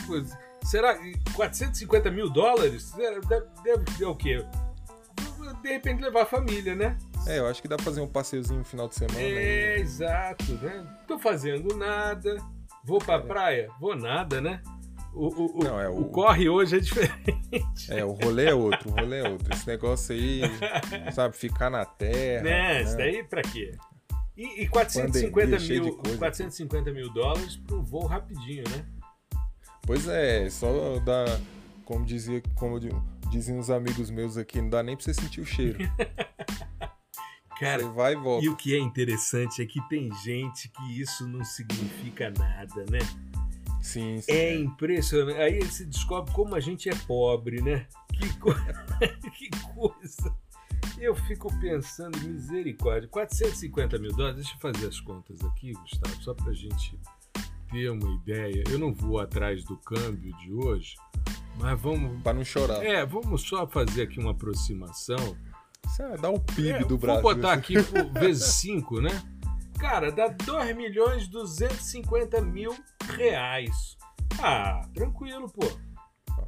[0.63, 0.97] será
[1.33, 2.91] 450 mil dólares?
[2.91, 4.45] Deve, ter o quê?
[5.61, 6.97] De repente levar a família, né?
[7.25, 9.19] É, eu acho que dá pra fazer um passeiozinho no final de semana.
[9.19, 9.81] É, aí.
[9.81, 10.85] exato, né?
[11.07, 12.37] Tô fazendo nada.
[12.83, 13.19] Vou pra é.
[13.19, 13.69] praia?
[13.79, 14.61] Vou nada, né?
[15.13, 16.01] O, o, Não, é o...
[16.01, 17.91] o, corre hoje é diferente.
[17.91, 19.51] É, o rolê é outro, o rolê é outro.
[19.51, 20.41] Esse negócio aí,
[21.11, 22.43] sabe, ficar na terra.
[22.43, 22.81] Né, né?
[22.83, 23.75] isso daí pra quê?
[24.37, 28.85] E, e 450, mil, coisa, 450 mil dólares pro voo rapidinho, né?
[29.87, 31.39] Pois é, só dá,
[31.85, 32.77] como dizia, como
[33.31, 35.79] diziam os amigos meus aqui, não dá nem pra você sentir o cheiro.
[37.57, 38.45] Cara, você vai e volta.
[38.45, 42.99] E o que é interessante é que tem gente que isso não significa nada, né?
[43.81, 44.29] Sim, sim.
[44.29, 44.59] É, é.
[44.59, 45.39] impressionante.
[45.39, 47.87] Aí você descobre como a gente é pobre, né?
[48.13, 48.53] Que, co...
[49.39, 50.35] que coisa.
[50.99, 56.33] Eu fico pensando, misericórdia, 450 mil dólares, deixa eu fazer as contas aqui, Gustavo, só
[56.33, 56.99] pra gente
[57.69, 58.63] ter uma ideia.
[58.69, 60.95] Eu não vou atrás do câmbio de hoje,
[61.59, 62.21] mas vamos.
[62.21, 62.83] Para não chorar.
[62.83, 65.37] É, vamos só fazer aqui uma aproximação.
[65.85, 67.21] Isso dá o PIB é, do Brasil.
[67.21, 67.75] Vou botar aqui
[68.19, 69.23] vezes 5, né?
[69.79, 72.75] Cara, dá 2 milhões 250 mil
[73.15, 73.97] reais.
[74.41, 75.65] Ah, tranquilo, pô.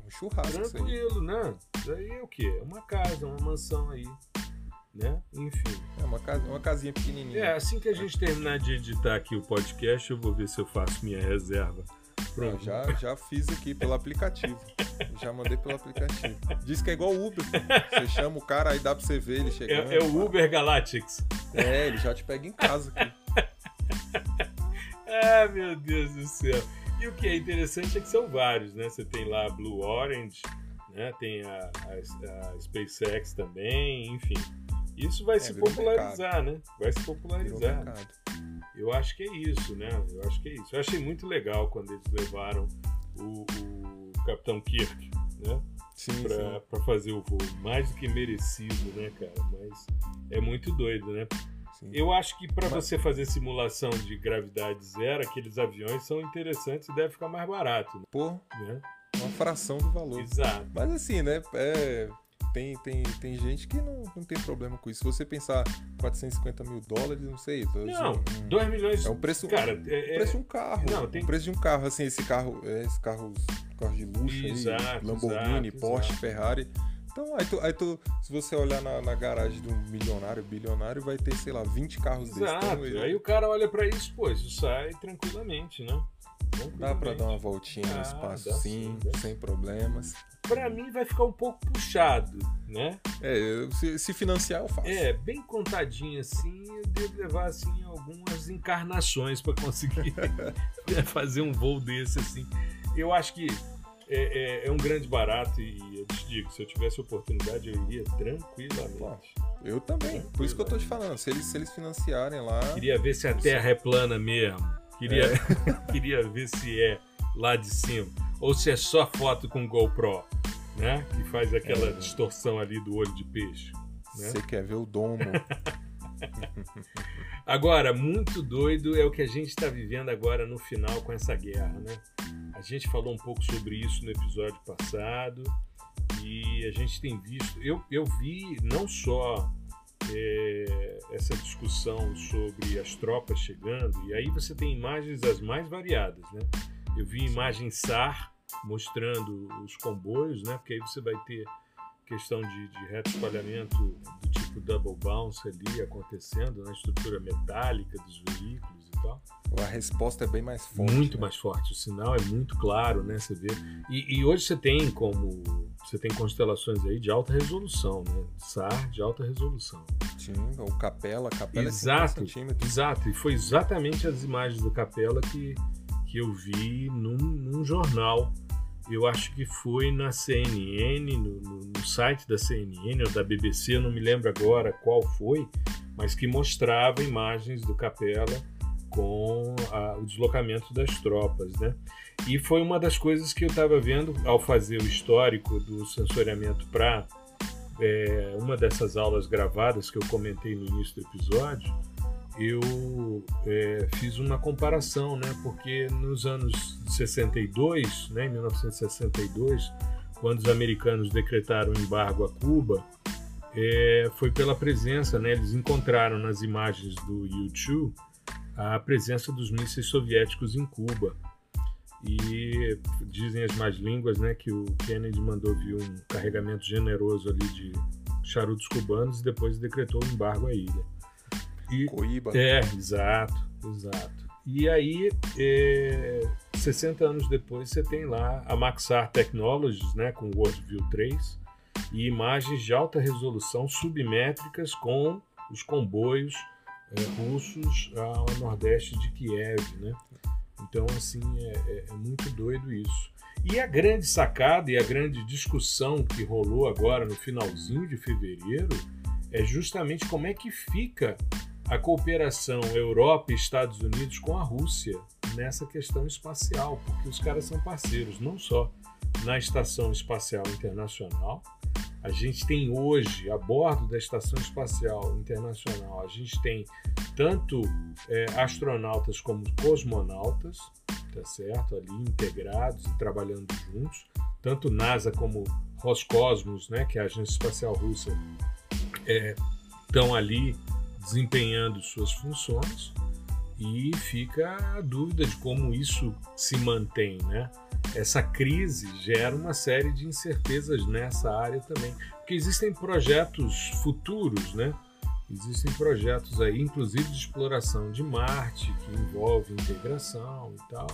[0.05, 0.71] Um churrasco.
[0.71, 1.55] Tranquilo, né?
[1.77, 2.59] Isso aí é o quê?
[2.59, 4.05] É uma casa, uma mansão aí
[4.93, 5.21] né?
[5.33, 5.81] Enfim.
[6.01, 7.43] É uma, casa, uma casinha pequenininha.
[7.43, 10.59] É, assim que a gente terminar de editar aqui o podcast, eu vou ver se
[10.59, 11.83] eu faço minha reserva.
[12.35, 12.63] Pronto.
[12.63, 14.59] já, já fiz aqui pelo aplicativo.
[15.21, 16.37] já mandei pelo aplicativo.
[16.65, 17.43] Diz que é igual Uber.
[17.91, 19.91] Você chama o cara, aí dá pra você ver ele chegando.
[19.91, 21.25] É, é o Uber Galactics.
[21.53, 23.13] É, ele já te pega em casa aqui.
[25.07, 26.61] ah, meu Deus do céu.
[27.01, 28.89] E o que é interessante é que são vários, né?
[28.89, 30.41] Você tem lá a Blue Orange,
[30.93, 31.13] né?
[31.19, 34.35] tem a, a, a SpaceX também, enfim.
[34.99, 36.61] Isso vai é, se popularizar, né?
[36.77, 37.93] Vai se popularizar.
[38.75, 39.89] Eu acho que é isso, né?
[40.11, 40.75] Eu acho que é isso.
[40.75, 42.67] Eu achei muito legal quando eles levaram
[43.17, 45.09] o, o Capitão Kirk,
[45.45, 45.61] né?
[45.95, 47.39] Sim, pra, pra, fazer o voo.
[47.61, 49.33] Mais do que merecido, né, cara?
[49.51, 49.87] Mas
[50.31, 51.27] é muito doido, né?
[51.79, 51.89] Sim.
[51.93, 52.85] Eu acho que para Mas...
[52.85, 57.97] você fazer simulação de gravidade zero, aqueles aviões são interessantes e deve ficar mais barato.
[57.97, 58.03] Né?
[58.11, 58.81] Pô, né?
[59.15, 60.19] uma fração do valor.
[60.19, 60.69] Exato.
[60.73, 61.41] Mas assim, né?
[61.53, 62.09] É
[62.53, 64.99] tem, tem, tem gente que não, não tem problema com isso.
[64.99, 65.63] Se você pensar
[65.99, 67.65] 450 mil dólares, não sei.
[67.73, 69.05] Não, um, 2 milhões.
[69.05, 70.85] É o preço, cara, é, preço de um carro.
[70.89, 71.23] Não, tem...
[71.23, 73.33] O preço de um carro, assim, esse carro, é, esse carro,
[73.77, 76.19] carro de luxo exato, aí, Lamborghini, exato, Porsche, exato.
[76.19, 76.67] Ferrari.
[77.11, 81.01] Então, aí tu, aí tu, se você olhar na, na, garagem de um milionário, bilionário,
[81.01, 82.41] vai ter, sei lá, 20 carros desses.
[82.41, 82.85] Exato.
[82.85, 86.01] Então, aí o cara olha para isso, pô, isso sai tranquilamente, né?
[86.77, 90.13] Dá para dar uma voltinha ah, no espaço sim, sim sem problemas.
[90.41, 92.37] Para mim vai ficar um pouco puxado,
[92.67, 92.99] né?
[93.21, 94.87] É, se, se, financiar eu faço.
[94.87, 100.13] É, bem contadinho assim, eu devo levar assim algumas encarnações para conseguir
[101.05, 102.47] fazer um voo desse assim.
[102.95, 103.47] Eu acho que
[104.09, 107.83] é, é, é, um grande barato e eu te digo, se eu tivesse oportunidade eu
[107.83, 109.35] iria tranquilamente.
[109.63, 112.59] eu também, por isso que eu tô te falando, se eles, se eles financiarem lá...
[112.73, 114.78] Queria ver se a Terra é plana mesmo.
[114.99, 115.37] Queria, é.
[115.91, 116.99] queria ver se é
[117.35, 118.07] lá de cima.
[118.39, 120.23] Ou se é só foto com GoPro,
[120.77, 121.05] né?
[121.15, 121.93] Que faz aquela é.
[121.93, 123.71] distorção ali do olho de peixe.
[124.17, 124.29] Né?
[124.29, 125.19] Você quer ver o domo.
[127.45, 131.33] agora, muito doido é o que a gente está vivendo agora no final com essa
[131.33, 131.97] guerra, né?
[132.53, 135.43] A gente falou um pouco sobre isso no episódio passado
[136.21, 137.57] e a gente tem visto.
[137.61, 139.49] Eu, eu vi não só
[140.13, 146.23] é, essa discussão sobre as tropas chegando, e aí você tem imagens das mais variadas,
[146.31, 146.41] né?
[146.97, 148.33] Eu vi imagem SAR
[148.63, 150.57] mostrando os comboios, né?
[150.57, 151.45] Porque aí você vai ter
[152.05, 153.77] questão de, de reto espalhamento
[154.21, 159.21] do tipo double bounce ali acontecendo na estrutura metálica dos veículos e tal.
[159.57, 160.93] A resposta é bem mais forte.
[160.93, 161.21] Muito né?
[161.21, 161.71] mais forte.
[161.71, 163.17] O sinal é muito claro, né?
[163.17, 163.47] Você vê.
[163.89, 165.43] E, e, hoje você tem como.
[165.83, 168.23] Você tem constelações aí de alta resolução, né?
[168.37, 169.83] SAR de alta resolução.
[170.17, 175.21] Sim, o Capela, Capela é exato, é Exato, e foi exatamente as imagens do Capela
[175.21, 175.55] que,
[176.05, 178.31] que eu vi num, num jornal.
[178.91, 183.75] Eu acho que foi na CNN, no, no, no site da CNN ou da BBC,
[183.75, 185.47] eu não me lembro agora qual foi,
[185.95, 188.25] mas que mostrava imagens do Capela
[188.89, 191.75] com a, o deslocamento das tropas, né?
[192.27, 196.65] E foi uma das coisas que eu estava vendo ao fazer o histórico do sensoriamento
[196.67, 197.07] para
[197.79, 201.73] é, uma dessas aulas gravadas que eu comentei no início do episódio.
[202.37, 205.33] Eu é, fiz uma comparação, né?
[205.43, 209.71] Porque nos anos 62, né, em 1962,
[210.19, 212.83] quando os americanos decretaram o embargo a Cuba,
[213.55, 215.31] é, foi pela presença, né?
[215.31, 217.93] Eles encontraram nas imagens do YouTube
[218.59, 221.15] a presença dos mísseis soviéticos em Cuba.
[222.03, 227.47] E dizem as más línguas né, que o Kennedy mandou vir um carregamento generoso ali
[227.53, 227.71] de
[228.23, 230.85] charutos cubanos e depois decretou o embargo à ilha.
[231.71, 232.31] E, Coíba.
[232.37, 233.33] É, exato,
[233.65, 234.29] exato.
[234.45, 236.21] E aí, é,
[236.53, 241.39] 60 anos depois, você tem lá a Maxar Technologies, né, com o Worldview 3,
[241.93, 246.35] e imagens de alta resolução submétricas com os comboios
[246.95, 249.93] é, russos ao nordeste de Kiev, né?
[250.61, 253.11] Então, assim, é, é, é, muito doido isso.
[253.43, 258.67] E a grande sacada e a grande discussão que rolou agora no finalzinho de fevereiro
[259.31, 261.15] é justamente como é que fica
[261.69, 264.99] a cooperação Europa e Estados Unidos com a Rússia
[265.35, 268.71] nessa questão espacial, porque os caras são parceiros, não só
[269.23, 271.43] na Estação Espacial Internacional,
[272.09, 276.65] a gente tem hoje, a bordo da Estação Espacial Internacional, a gente tem
[277.15, 277.61] tanto
[278.09, 280.57] é, astronautas como cosmonautas,
[281.13, 281.75] tá certo?
[281.75, 284.07] Ali integrados e trabalhando juntos,
[284.41, 285.43] tanto NASA como
[285.77, 288.09] Roscosmos, né, que é a agência espacial russa,
[289.87, 290.55] estão é, ali
[290.99, 292.91] desempenhando suas funções
[293.59, 297.49] e fica a dúvida de como isso se mantém, né?
[297.95, 304.73] essa crise gera uma série de incertezas nessa área também, porque existem projetos futuros, né?
[305.29, 310.87] Existem projetos aí, inclusive de exploração de Marte, que envolve integração e tal,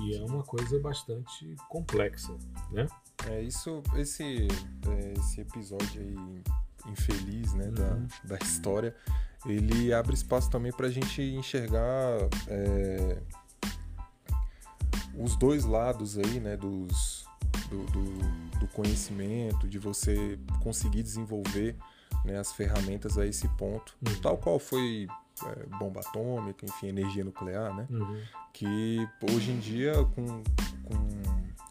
[0.00, 2.34] e é uma coisa bastante complexa,
[2.70, 2.86] né?
[3.26, 4.48] É isso, esse,
[4.88, 6.42] é, esse episódio aí
[6.90, 7.74] infeliz, né, uhum.
[7.74, 8.94] da, da história,
[9.46, 12.18] ele abre espaço também para a gente enxergar
[12.48, 13.18] é,
[15.14, 17.24] os dois lados aí, né, dos,
[17.68, 21.76] do, do, do conhecimento, de você conseguir desenvolver
[22.24, 24.20] né, as ferramentas a esse ponto, uhum.
[24.20, 25.06] tal qual foi
[25.46, 27.86] é, bomba atômica, enfim, energia nuclear, né?
[27.90, 28.20] Uhum.
[28.52, 30.42] Que hoje em dia, com,
[30.84, 30.94] com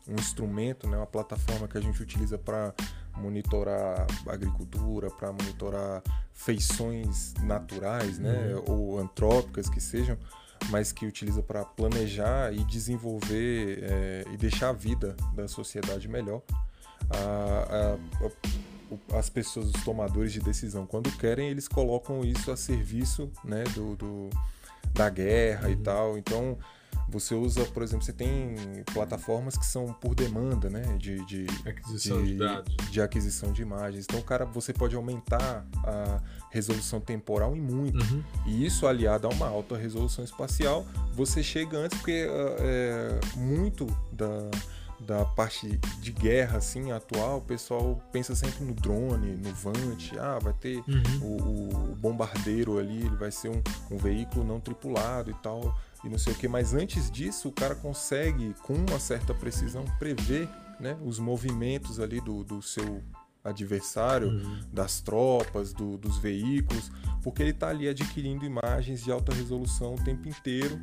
[0.08, 2.74] um instrumento, né, uma plataforma que a gente utiliza para
[3.18, 6.02] monitorar agricultura, para monitorar
[6.34, 8.64] feições naturais, né, uhum.
[8.68, 10.18] ou antrópicas que sejam,
[10.70, 16.42] mas que utiliza para planejar e desenvolver é, e deixar a vida da sociedade melhor.
[17.10, 22.58] A, a, a, as pessoas, os tomadores de decisão, quando querem, eles colocam isso a
[22.58, 24.30] serviço né, do, do
[24.94, 25.74] da guerra uhum.
[25.74, 26.18] e tal.
[26.18, 26.58] Então,
[27.08, 28.56] você usa, por exemplo, você tem
[28.94, 30.82] plataformas que são por demanda, né?
[30.98, 32.76] De, de aquisição de, de dados.
[32.92, 34.06] De aquisição de imagens.
[34.10, 38.04] Então, cara, você pode aumentar a resolução temporal em muito.
[38.04, 38.24] Uhum.
[38.46, 42.28] E isso aliado a uma alta resolução espacial, você chega antes, porque
[42.60, 44.50] é, muito da
[45.00, 50.40] da parte de guerra assim atual, o pessoal pensa sempre no drone, no Vant, ah,
[50.42, 51.22] vai ter uhum.
[51.22, 56.10] o, o, bombardeiro ali, ele vai ser um, um, veículo não tripulado e tal, e
[56.10, 56.48] não sei o que.
[56.48, 62.22] Mas antes disso, o cara consegue, com uma certa precisão, prever né, os movimentos ali
[62.22, 63.04] do, do seu
[63.44, 64.60] adversário, uhum.
[64.72, 66.92] das tropas, do, dos veículos,
[67.24, 70.80] porque ele está ali adquirindo imagens de alta resolução o tempo inteiro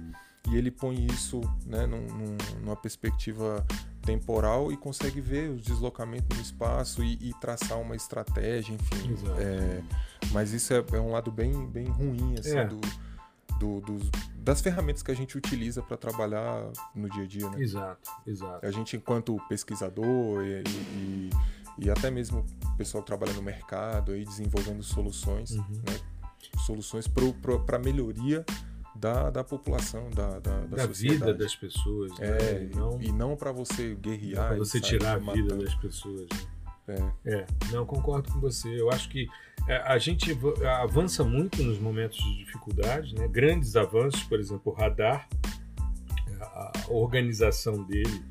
[0.49, 3.65] e ele põe isso né, num, num, numa perspectiva
[4.03, 9.17] temporal e consegue ver os deslocamentos no espaço e, e traçar uma estratégia, enfim.
[9.39, 9.83] É,
[10.33, 12.67] mas isso é, é, um lado bem, bem ruim assim, é.
[12.67, 12.81] do,
[13.59, 17.51] do, dos, das ferramentas que a gente utiliza para trabalhar no dia a dia.
[17.51, 17.63] Né?
[17.63, 18.67] Exato, exato.
[18.67, 20.63] A gente, enquanto pesquisador e,
[20.97, 21.31] e,
[21.79, 25.83] e até mesmo o pessoal que trabalha no mercado aí desenvolvendo soluções, uhum.
[25.87, 26.01] né?
[26.65, 28.45] soluções para melhoria
[28.95, 32.17] da, da população, da, da, da, da vida das pessoas.
[32.19, 32.27] Né?
[32.27, 32.71] É, né?
[32.71, 34.49] e não, e não para você guerrear.
[34.49, 36.27] Para você tirar a vida das pessoas.
[36.87, 37.13] Né?
[37.25, 37.35] É.
[37.35, 38.69] é, não, concordo com você.
[38.69, 39.27] Eu acho que
[39.85, 40.37] a gente
[40.81, 43.27] avança muito nos momentos de dificuldade, né?
[43.29, 45.29] grandes avanços, por exemplo, o radar,
[46.41, 48.23] a organização dele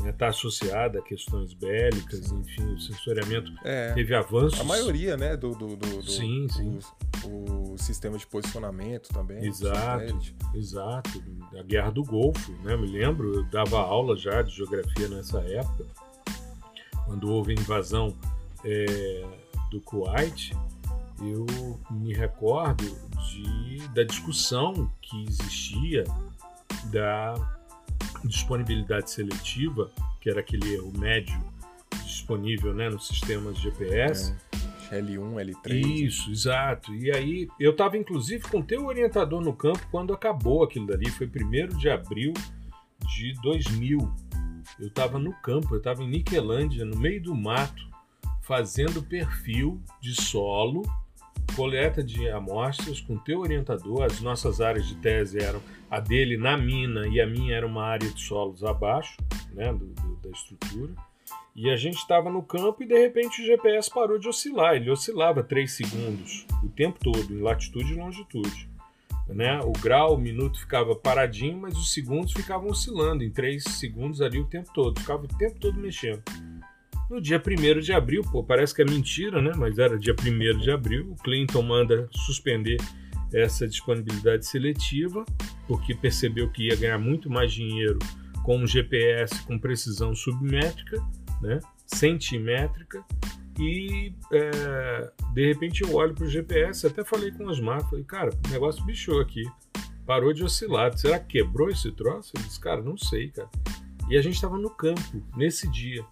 [0.00, 4.60] está né, tá associada a questões bélicas, enfim, o sensoriamento é, teve avanços.
[4.60, 6.78] A maioria, né, do, do, do, do sim, sim.
[7.24, 9.44] O, o, sistema de posicionamento também.
[9.44, 11.22] Exato, exato.
[11.58, 15.86] A Guerra do Golfo, né, me lembro, eu dava aula já de geografia nessa época,
[17.04, 18.16] quando houve a invasão
[18.64, 19.24] é,
[19.70, 20.52] do Kuwait,
[21.20, 21.46] eu
[21.90, 22.84] me recordo
[23.28, 26.04] de, da discussão que existia
[26.90, 27.34] da
[28.24, 29.90] disponibilidade seletiva,
[30.20, 31.38] que era aquele erro médio
[32.04, 34.34] disponível né, nos sistemas GPS.
[34.90, 36.06] É, L1, L3.
[36.06, 36.32] Isso, né?
[36.32, 36.94] exato.
[36.94, 41.10] E aí eu estava inclusive com o teu orientador no campo quando acabou aquilo dali,
[41.10, 42.34] foi 1 de abril
[43.06, 43.98] de 2000.
[44.78, 47.88] Eu estava no campo, eu estava em Niquelândia, no meio do mato,
[48.42, 50.82] fazendo perfil de solo,
[51.60, 54.04] coleta de amostras com teu orientador.
[54.04, 57.84] As nossas áreas de tese eram a dele na mina e a minha era uma
[57.84, 59.18] área de solos abaixo
[59.52, 60.94] né, do, do, da estrutura.
[61.54, 64.76] E a gente estava no campo e de repente o GPS parou de oscilar.
[64.76, 68.70] Ele oscilava 3 segundos o tempo todo, em latitude e longitude.
[69.28, 69.60] Né?
[69.60, 74.40] O grau, o minuto ficava paradinho, mas os segundos ficavam oscilando em 3 segundos ali
[74.40, 74.98] o tempo todo.
[74.98, 76.22] Ficava o tempo todo mexendo.
[77.10, 79.50] No dia 1 de abril, pô, parece que é mentira, né?
[79.56, 82.76] Mas era dia 1 de abril, o Clinton manda suspender
[83.32, 85.24] essa disponibilidade seletiva,
[85.66, 87.98] porque percebeu que ia ganhar muito mais dinheiro
[88.44, 91.04] com um GPS com precisão submétrica,
[91.42, 93.04] né, centimétrica,
[93.58, 98.04] e é, de repente eu olho para o GPS, até falei com o Osmar, falei,
[98.04, 99.44] cara, o negócio bichou aqui,
[100.06, 102.32] parou de oscilar, será que quebrou esse troço?
[102.34, 103.50] Ele disse, cara, não sei, cara.
[104.08, 106.04] E a gente estava no campo nesse dia.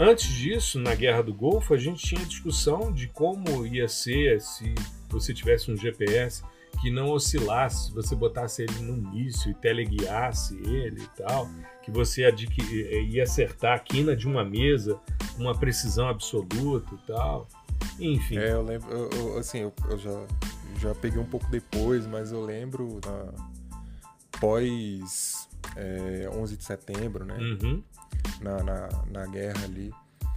[0.00, 4.72] Antes disso, na Guerra do Golfo, a gente tinha discussão de como ia ser se
[5.08, 6.42] você tivesse um GPS
[6.80, 11.48] que não oscilasse, você botasse ele no início e teleguiasse ele e tal,
[11.82, 15.00] que você eh, ia acertar a quina de uma mesa
[15.34, 17.48] com uma precisão absoluta e tal.
[17.98, 18.38] Enfim.
[18.38, 20.26] É, eu lembro, eu, eu, assim, eu, eu, já,
[20.80, 23.32] já peguei um pouco depois, mas eu lembro na,
[24.38, 27.36] pós é, 11 de setembro, né?
[27.36, 27.82] Uhum.
[28.40, 29.92] Na, na, na guerra ali.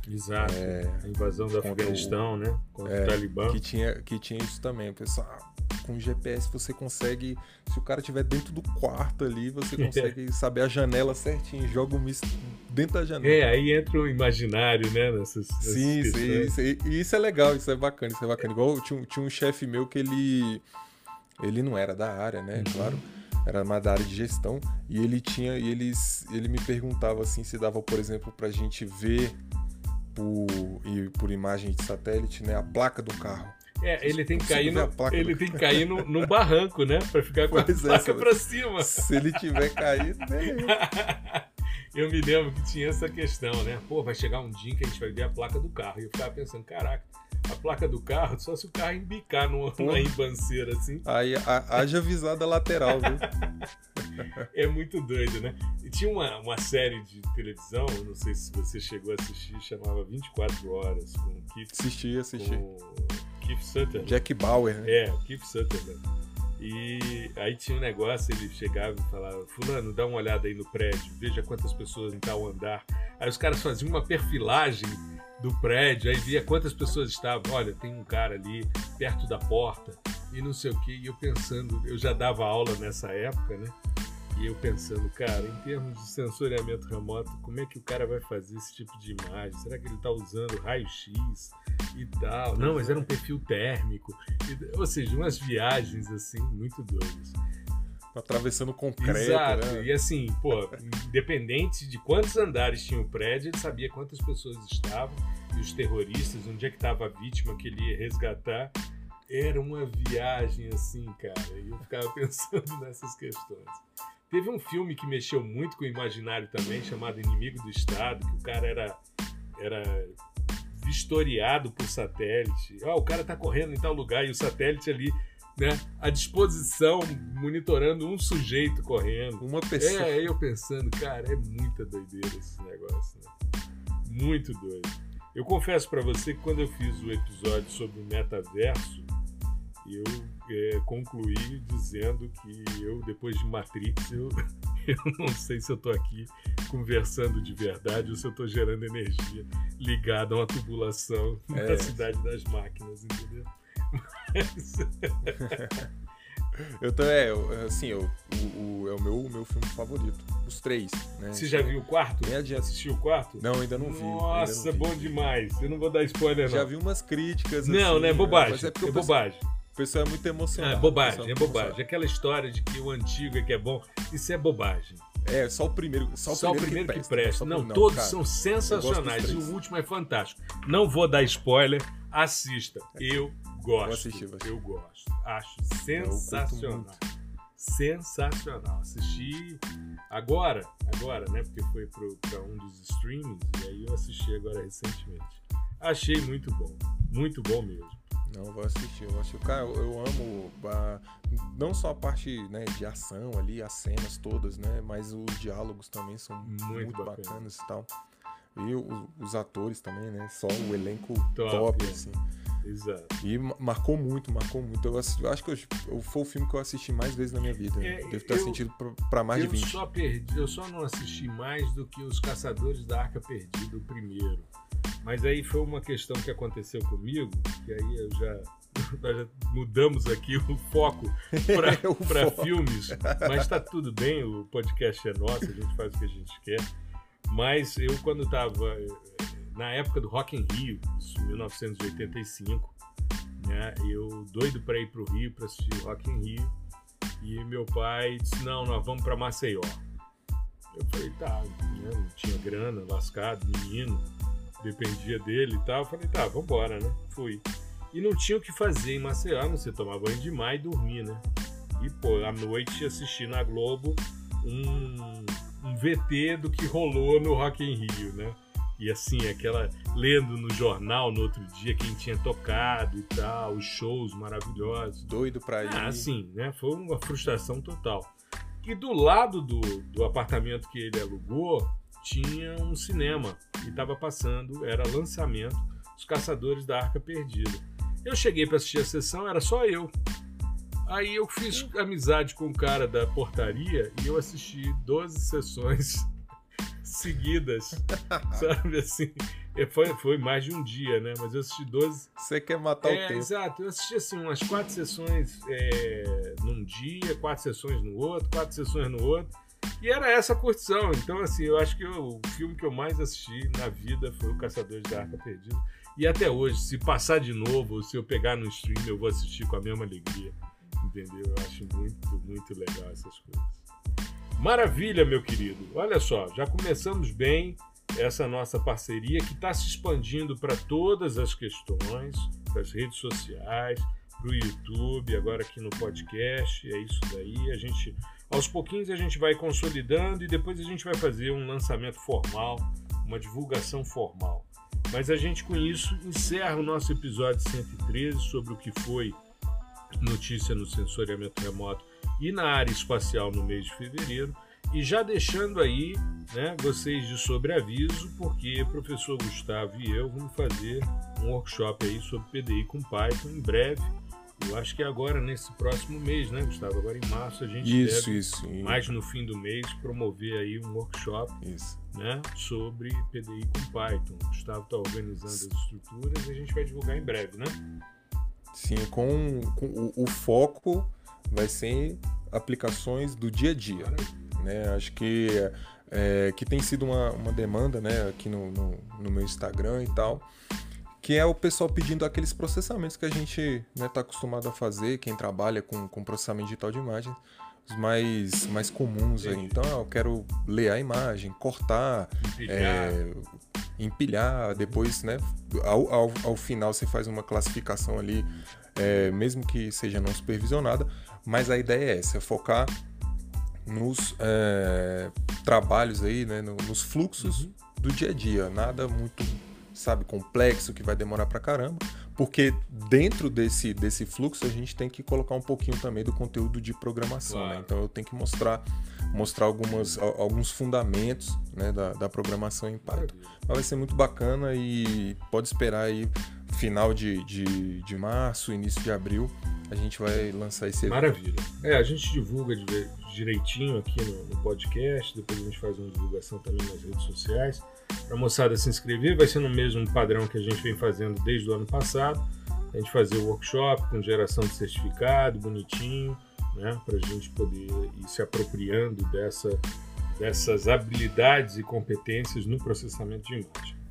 [0.10, 0.54] Exato.
[0.56, 2.60] É, a invasão do Afeganistão, o, né?
[2.74, 3.52] Contra é, o Talibã.
[3.52, 4.90] Que tinha, que tinha isso também.
[4.90, 5.38] O pessoal,
[5.86, 7.38] com GPS você consegue.
[7.72, 11.96] Se o cara estiver dentro do quarto ali, você consegue saber a janela certinho, joga
[11.96, 12.28] o misto
[12.70, 13.34] dentro da janela.
[13.34, 15.12] É, aí entra o imaginário, né?
[15.12, 16.42] Nessas, nessas sim, sim.
[16.42, 18.54] Isso, isso é legal, isso é bacana, isso é bacana.
[18.54, 20.62] Igual tinha, tinha um chefe meu que ele.
[21.42, 22.58] Ele não era da área, né?
[22.58, 22.74] Uhum.
[22.74, 23.00] Claro
[23.46, 27.44] era uma da área de gestão e ele tinha e eles ele me perguntava assim
[27.44, 29.32] se dava por exemplo para a gente ver
[30.14, 30.48] por,
[31.18, 33.52] por imagem de satélite né a placa do carro
[33.84, 37.00] é, ele tem que cair no, ele tem que cair no, no barranco, né?
[37.12, 38.84] Pra ficar com pois a é, placa pra cima.
[38.84, 40.68] Se ele tiver caído, beleza.
[41.96, 43.80] eu me lembro que tinha essa questão, né?
[43.89, 46.00] Pô, vai chegar um dia que a gente vai ver a placa do carro.
[46.00, 47.04] E eu ficava pensando, caraca,
[47.50, 51.02] a placa do carro, só se o carro embicar numa, numa ribanceira assim.
[51.06, 53.18] Aí a, haja visada lateral, viu?
[54.54, 55.56] é muito doido, né?
[55.84, 60.04] E tinha uma, uma série de televisão, não sei se você chegou a assistir, chamava
[60.04, 62.58] 24 Horas, com o Keith, Assisti, assisti.
[62.58, 62.78] com
[63.42, 64.06] Keith Sutherland.
[64.06, 64.92] Jack Bauer, né?
[64.92, 66.02] É, Keith Sutherland.
[66.60, 70.64] E aí tinha um negócio, ele chegava e falava, fulano, dá uma olhada aí no
[70.72, 72.86] prédio, veja quantas pessoas em tal andar.
[73.20, 74.88] Aí os caras faziam uma perfilagem
[75.42, 77.54] do prédio, aí via quantas pessoas estavam.
[77.54, 78.66] Olha, tem um cara ali
[78.98, 79.98] perto da porta
[80.32, 80.96] e não sei o que.
[80.96, 83.68] E eu pensando, eu já dava aula nessa época, né?
[84.39, 88.20] E eu pensando, cara, em termos de sensoriamento remoto, como é que o cara vai
[88.22, 89.54] fazer esse tipo de imagem?
[89.60, 91.52] Será que ele está usando raio-x
[91.96, 92.58] e tal?
[92.58, 94.12] Não, mas era um perfil térmico.
[94.78, 97.34] Ou seja, umas viagens assim muito doidas.
[98.16, 99.66] Atravessando concreto, Exato.
[99.68, 99.84] né?
[99.86, 100.70] E assim, pô,
[101.07, 105.16] independente de quantos andares tinha o prédio, ele sabia quantas pessoas estavam
[105.55, 108.72] e os terroristas, onde é que estava a vítima que ele ia resgatar.
[109.30, 111.57] Era uma viagem assim, cara.
[111.57, 113.66] E eu ficava pensando nessas questões.
[114.30, 118.36] Teve um filme que mexeu muito com o imaginário também, chamado Inimigo do Estado, que
[118.36, 118.97] o cara era,
[119.59, 120.07] era
[120.86, 122.78] vistoriado por satélite.
[122.84, 125.12] Ah, o cara tá correndo em tal lugar e o satélite ali,
[125.62, 126.99] né, à disposição,
[127.36, 129.45] monitorando um sujeito correndo.
[129.45, 130.01] Uma pessoa.
[130.01, 133.62] É, eu pensando, cara, é muita doideira esse negócio, né?
[134.09, 134.89] Muito doido.
[135.36, 139.05] Eu confesso para você que quando eu fiz o episódio sobre o metaverso,
[139.88, 140.03] eu
[140.49, 144.30] é, concluí dizendo que eu, depois de Matrix, eu,
[144.88, 146.26] eu não sei se eu tô aqui
[146.70, 149.45] conversando de verdade ou se eu tô gerando energia
[149.80, 151.70] ligada a uma tubulação É.
[151.70, 153.43] na cidade das máquinas, entendeu?
[154.34, 154.78] Mas,
[156.82, 157.32] Eu tô, é,
[157.66, 158.10] assim, eu,
[158.56, 160.20] o, o- é o meu, o meu filme favorito.
[160.46, 161.32] Os três, né?
[161.34, 162.28] você já viu o quarto?
[162.28, 162.62] Nem adianta.
[162.64, 163.39] Assistiu o quarto?
[163.42, 164.04] Não, ainda não vi.
[164.04, 164.78] Nossa, não vi.
[164.78, 165.60] bom demais.
[165.62, 166.56] Eu não vou dar spoiler, não.
[166.58, 167.68] Já vi umas críticas.
[167.68, 168.68] Não, assim, não é Mas bobagem.
[168.68, 169.39] é porque É, o pessoal, bobagem.
[169.72, 170.78] o pessoal é muito É emocionado.
[170.78, 171.82] o bobagem, pessoal é bobagem.
[171.82, 173.82] Aquela história de que o antigo é que é bom,
[174.12, 174.98] isso é bobagem.
[175.26, 177.16] É, só o primeiro, só Só, o primeiro, que presta.
[177.16, 177.44] presta.
[177.44, 179.30] O Não, primeiro- todos cara, são sensacionais.
[179.30, 180.42] E o último é fantástico.
[180.68, 181.82] Não vou dar spoiler,
[182.12, 182.80] assista.
[183.00, 183.32] Eu
[183.62, 183.86] gosto.
[183.86, 184.49] Vou assistir, vou assistir.
[184.53, 185.12] Eu gosto.
[185.26, 186.86] Acho sensacional.
[187.55, 188.80] Sensacional.
[188.82, 189.59] Assisti
[190.09, 190.62] agora,
[190.95, 191.43] agora, né?
[191.43, 191.86] Porque foi
[192.22, 195.24] para um dos streamings e aí eu assisti agora recentemente.
[195.80, 196.76] Achei muito bom.
[197.12, 197.89] Muito bom mesmo.
[198.36, 199.39] Não, vou assistir, eu vou assistir.
[199.39, 200.99] Cara, eu, eu amo a-
[201.57, 204.82] não só a parte né, de ação ali, as cenas todas, né?
[204.82, 207.18] Mas os diálogos também são Muito muito, bacana.
[207.28, 207.86] bacanas e tal.
[208.58, 210.28] E o- os atores também, né?
[210.30, 211.89] Só o elenco Top, top, é.
[211.89, 212.12] assim.
[212.64, 213.06] Exato.
[213.26, 214.88] E ma- marcou muito, marcou muito.
[214.88, 217.32] Eu, assisti- eu acho que eu, eu- foi o filme que eu assisti mais vezes
[217.32, 217.84] na minha vida.
[217.84, 218.72] É, Devo ter assistido
[219.10, 219.70] pra mais eu de 20.
[219.72, 223.82] só perdi, eu só não assisti mais do que os Caçadores da Arca Perdida, o
[223.82, 224.43] primeiro.
[225.04, 227.32] Mas aí foi uma questão que aconteceu comigo,
[227.66, 228.41] que aí eu já,
[229.02, 231.08] nós já mudamos aqui o foco
[231.47, 232.89] para filmes.
[233.28, 236.41] Mas tá tudo bem, o podcast é nosso, a gente faz o que a gente
[236.41, 236.60] quer.
[237.32, 238.54] Mas eu quando estava
[239.56, 242.76] na época do Rock in Rio, isso, 1985,
[243.48, 246.52] né, eu doido para ir pro Rio para assistir o Rock in Rio.
[247.22, 249.62] E meu pai disse: Não, nós vamos para Maceió.
[250.76, 254.04] Eu falei: Tá, né, não tinha grana, lascado, menino,
[254.64, 255.80] dependia dele e tal.
[255.80, 256.96] Eu falei: Tá, vambora, né?
[257.12, 257.42] Fui.
[257.94, 261.04] E não tinha o que fazer em Maceió, sei tomar banho de mar e dormir,
[261.04, 261.22] né?
[261.82, 263.96] E, pô, à noite assistir na Globo
[264.46, 265.26] um,
[265.72, 268.34] um VT do que rolou no Rock in Rio, né?
[268.80, 269.70] E assim, aquela.
[269.96, 275.04] lendo no jornal no outro dia quem tinha tocado e tal, os shows maravilhosos.
[275.04, 275.70] Doido pra ir.
[275.76, 276.52] Ah, assim, né?
[276.54, 278.02] Foi uma frustração total.
[278.66, 281.68] E do lado do, do apartamento que ele alugou,
[282.04, 283.38] tinha um cinema.
[283.64, 285.56] E estava passando, era lançamento,
[285.96, 287.52] Os Caçadores da Arca Perdida.
[288.04, 289.92] Eu cheguei para assistir a sessão, era só eu.
[290.92, 295.96] Aí eu fiz amizade com o cara da portaria e eu assisti 12 sessões
[296.84, 297.74] seguidas,
[298.38, 299.14] sabe assim?
[299.56, 301.14] E Foi, foi mais de um dia, né?
[301.18, 303.20] Mas eu assisti 12 Você quer matar é, o tempo.
[303.20, 303.64] exato.
[303.64, 308.89] Eu assisti assim umas quatro sessões é, num dia, quatro sessões no outro, quatro sessões
[308.89, 309.39] no outro.
[309.82, 310.92] E era essa a curtição.
[310.92, 314.30] Então, assim, eu acho que eu- o filme que eu mais assisti na vida foi
[314.32, 315.56] O Caçadores da Arca Perdida.
[315.98, 319.08] E até hoje, se passar de novo, ou se eu pegar no stream, eu vou
[319.08, 320.34] assistir com a mesma alegria.
[320.86, 321.24] Entendeu?
[321.26, 323.62] Eu acho muito, muito legal essas coisas.
[324.40, 325.70] Maravilha, meu querido.
[325.76, 327.56] Olha só, já começamos bem
[327.98, 332.16] essa nossa parceria que está se expandindo para todas as questões,
[332.52, 333.80] para as redes sociais,
[334.20, 336.72] para o YouTube, agora aqui no podcast.
[336.72, 337.52] É isso daí.
[337.52, 337.96] A gente,
[338.30, 342.58] aos pouquinhos, a gente vai consolidando e depois a gente vai fazer um lançamento formal,
[343.06, 344.46] uma divulgação formal.
[344.92, 349.14] Mas a gente, com isso, encerra o nosso episódio 113 sobre o que foi
[350.02, 351.84] notícia no sensoriamento remoto
[352.20, 354.36] e na área espacial no mês de fevereiro.
[354.74, 355.96] E já deixando aí
[356.34, 360.80] né, vocês de sobreaviso, porque o professor Gustavo e eu vamos fazer
[361.22, 363.82] um workshop aí sobre PDI com Python em breve.
[364.48, 366.80] Eu acho que agora, nesse próximo mês, né, Gustavo?
[366.80, 370.60] Agora em março a gente isso, deve, isso, mais no fim do mês, promover aí
[370.60, 371.80] um workshop isso.
[371.96, 374.14] Né, sobre PDI com Python.
[374.14, 377.46] O Gustavo está organizando as estruturas e a gente vai divulgar em breve, né?
[378.54, 380.86] Sim, com, com o, o, foco
[381.32, 381.97] vai ser
[382.32, 383.86] aplicações do dia a dia.
[384.43, 384.68] Né?
[384.76, 385.30] Acho que,
[385.89, 389.95] é, que tem sido uma, uma demanda né, aqui no, no, no meu Instagram e
[389.95, 390.22] tal
[391.02, 394.52] que é o pessoal pedindo aqueles processamentos que a gente está né, tá acostumado a
[394.52, 397.16] fazer, quem trabalha com, com processamento digital de imagem,
[397.70, 399.38] os mais, mais comuns aí.
[399.45, 403.14] Então, eu quero ler a imagem, cortar, empilhar, é,
[403.80, 405.18] empilhar depois, né?
[405.64, 408.26] Ao, ao, ao, final você faz uma classificação ali,
[408.76, 410.88] é, mesmo que seja não supervisionada,
[411.26, 412.66] mas a ideia é essa, é focar
[413.66, 415.12] nos é,
[415.45, 417.53] trabalhos aí, né, nos fluxos uhum.
[417.80, 419.24] do dia a dia, nada muito
[419.74, 421.78] sabe, complexo que vai demorar pra caramba,
[422.22, 422.54] porque
[422.88, 426.72] dentro desse, desse fluxo a gente tem que colocar um pouquinho também do conteúdo de
[426.72, 427.46] programação, né?
[427.46, 427.58] claro.
[427.58, 427.64] né?
[427.66, 428.64] Então eu tenho que mostrar
[429.12, 433.16] mostrar algumas, alguns fundamentos né, da, da programação em Python.
[433.48, 436.08] Mas vai ser muito bacana e pode esperar aí
[436.60, 439.28] final de, de, de março, início de abril,
[439.72, 440.94] a gente vai lançar esse evento.
[440.94, 441.34] Maravilha.
[441.64, 442.54] É, a gente divulga
[443.16, 447.64] direitinho aqui no, no podcast, depois a gente faz uma divulgação também nas redes sociais
[448.12, 449.18] a moçada se inscrever.
[449.18, 452.22] Vai ser no mesmo padrão que a gente vem fazendo desde o ano passado.
[452.74, 456.18] A gente fazer o workshop com geração de certificado, bonitinho,
[456.56, 456.80] né?
[456.86, 457.68] para a gente poder
[457.98, 459.50] ir se apropriando dessa,
[460.18, 463.82] dessas habilidades e competências no processamento de imagem.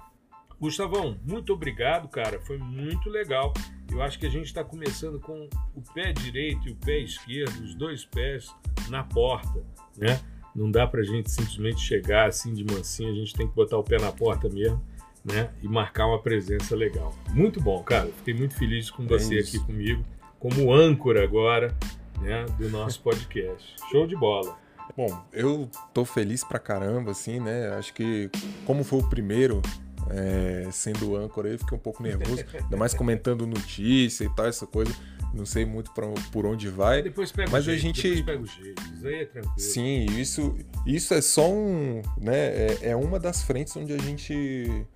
[0.60, 2.38] Gustavão, muito obrigado, cara.
[2.40, 3.54] Foi muito legal.
[3.90, 7.64] Eu acho que a gente está começando com o pé direito e o pé esquerdo,
[7.64, 8.54] os dois pés
[8.88, 9.64] na porta,
[9.96, 10.20] né?
[10.60, 13.78] Não dá para a gente simplesmente chegar assim de mansinho, a gente tem que botar
[13.78, 14.78] o pé na porta mesmo,
[15.24, 15.48] né?
[15.62, 17.14] E marcar uma presença legal.
[17.30, 18.10] Muito bom, cara.
[18.18, 20.04] Fiquei muito feliz com você é aqui comigo,
[20.38, 21.74] como âncora agora,
[22.20, 23.74] né, do nosso podcast.
[23.90, 24.54] Show de bola.
[24.94, 27.70] Bom, eu tô feliz pra caramba, assim, né?
[27.78, 28.28] Acho que
[28.66, 29.62] como foi o primeiro,
[30.10, 34.66] é, sendo âncora, eu fiquei um pouco nervoso, ainda mais comentando notícia e tal, essa
[34.66, 34.94] coisa
[35.32, 37.02] não sei muito pra, por onde vai.
[37.02, 38.82] Depois pega mas o jeito, a gente pega o jeito.
[38.94, 39.58] Isso aí é tranquilo.
[39.58, 40.56] Sim, isso,
[40.86, 44.86] isso é só um, né, é, é uma das frentes onde a gente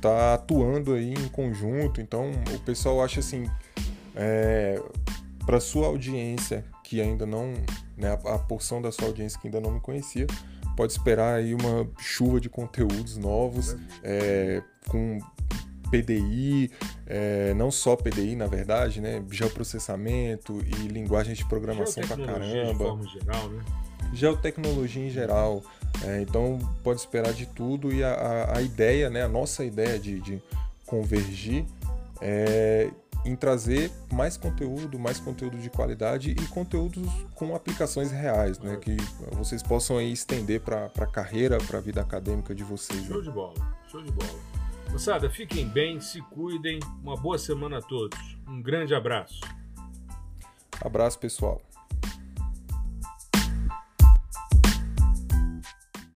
[0.00, 2.00] tá atuando aí em conjunto.
[2.00, 3.48] Então, o pessoal acha assim,
[4.14, 4.82] é,
[5.44, 7.52] para sua audiência que ainda não,
[7.96, 10.26] né, a, a porção da sua audiência que ainda não me conhecia,
[10.76, 15.18] pode esperar aí uma chuva de conteúdos novos, é, com
[15.90, 16.70] PDI,
[17.06, 19.22] é, não só PDI, na verdade, né?
[19.30, 22.72] Geoprocessamento e linguagens de programação pra caramba.
[22.72, 23.64] De forma geral, né?
[24.12, 25.62] Geotecnologia em geral.
[26.04, 29.22] É, então pode esperar de tudo e a, a, a ideia, né?
[29.22, 30.42] A nossa ideia de, de
[30.84, 31.64] convergir
[32.20, 32.90] é
[33.26, 38.76] em trazer mais conteúdo, mais conteúdo de qualidade e conteúdos com aplicações reais, né?
[38.76, 38.96] Que
[39.32, 43.04] vocês possam aí estender para a carreira, para a vida acadêmica de vocês.
[43.04, 43.24] Show né?
[43.24, 43.54] de bola,
[43.90, 44.55] show de bola.
[44.90, 46.80] Moçada, fiquem bem, se cuidem.
[47.02, 48.18] Uma boa semana a todos.
[48.48, 49.40] Um grande abraço.
[50.80, 51.60] Abraço, pessoal.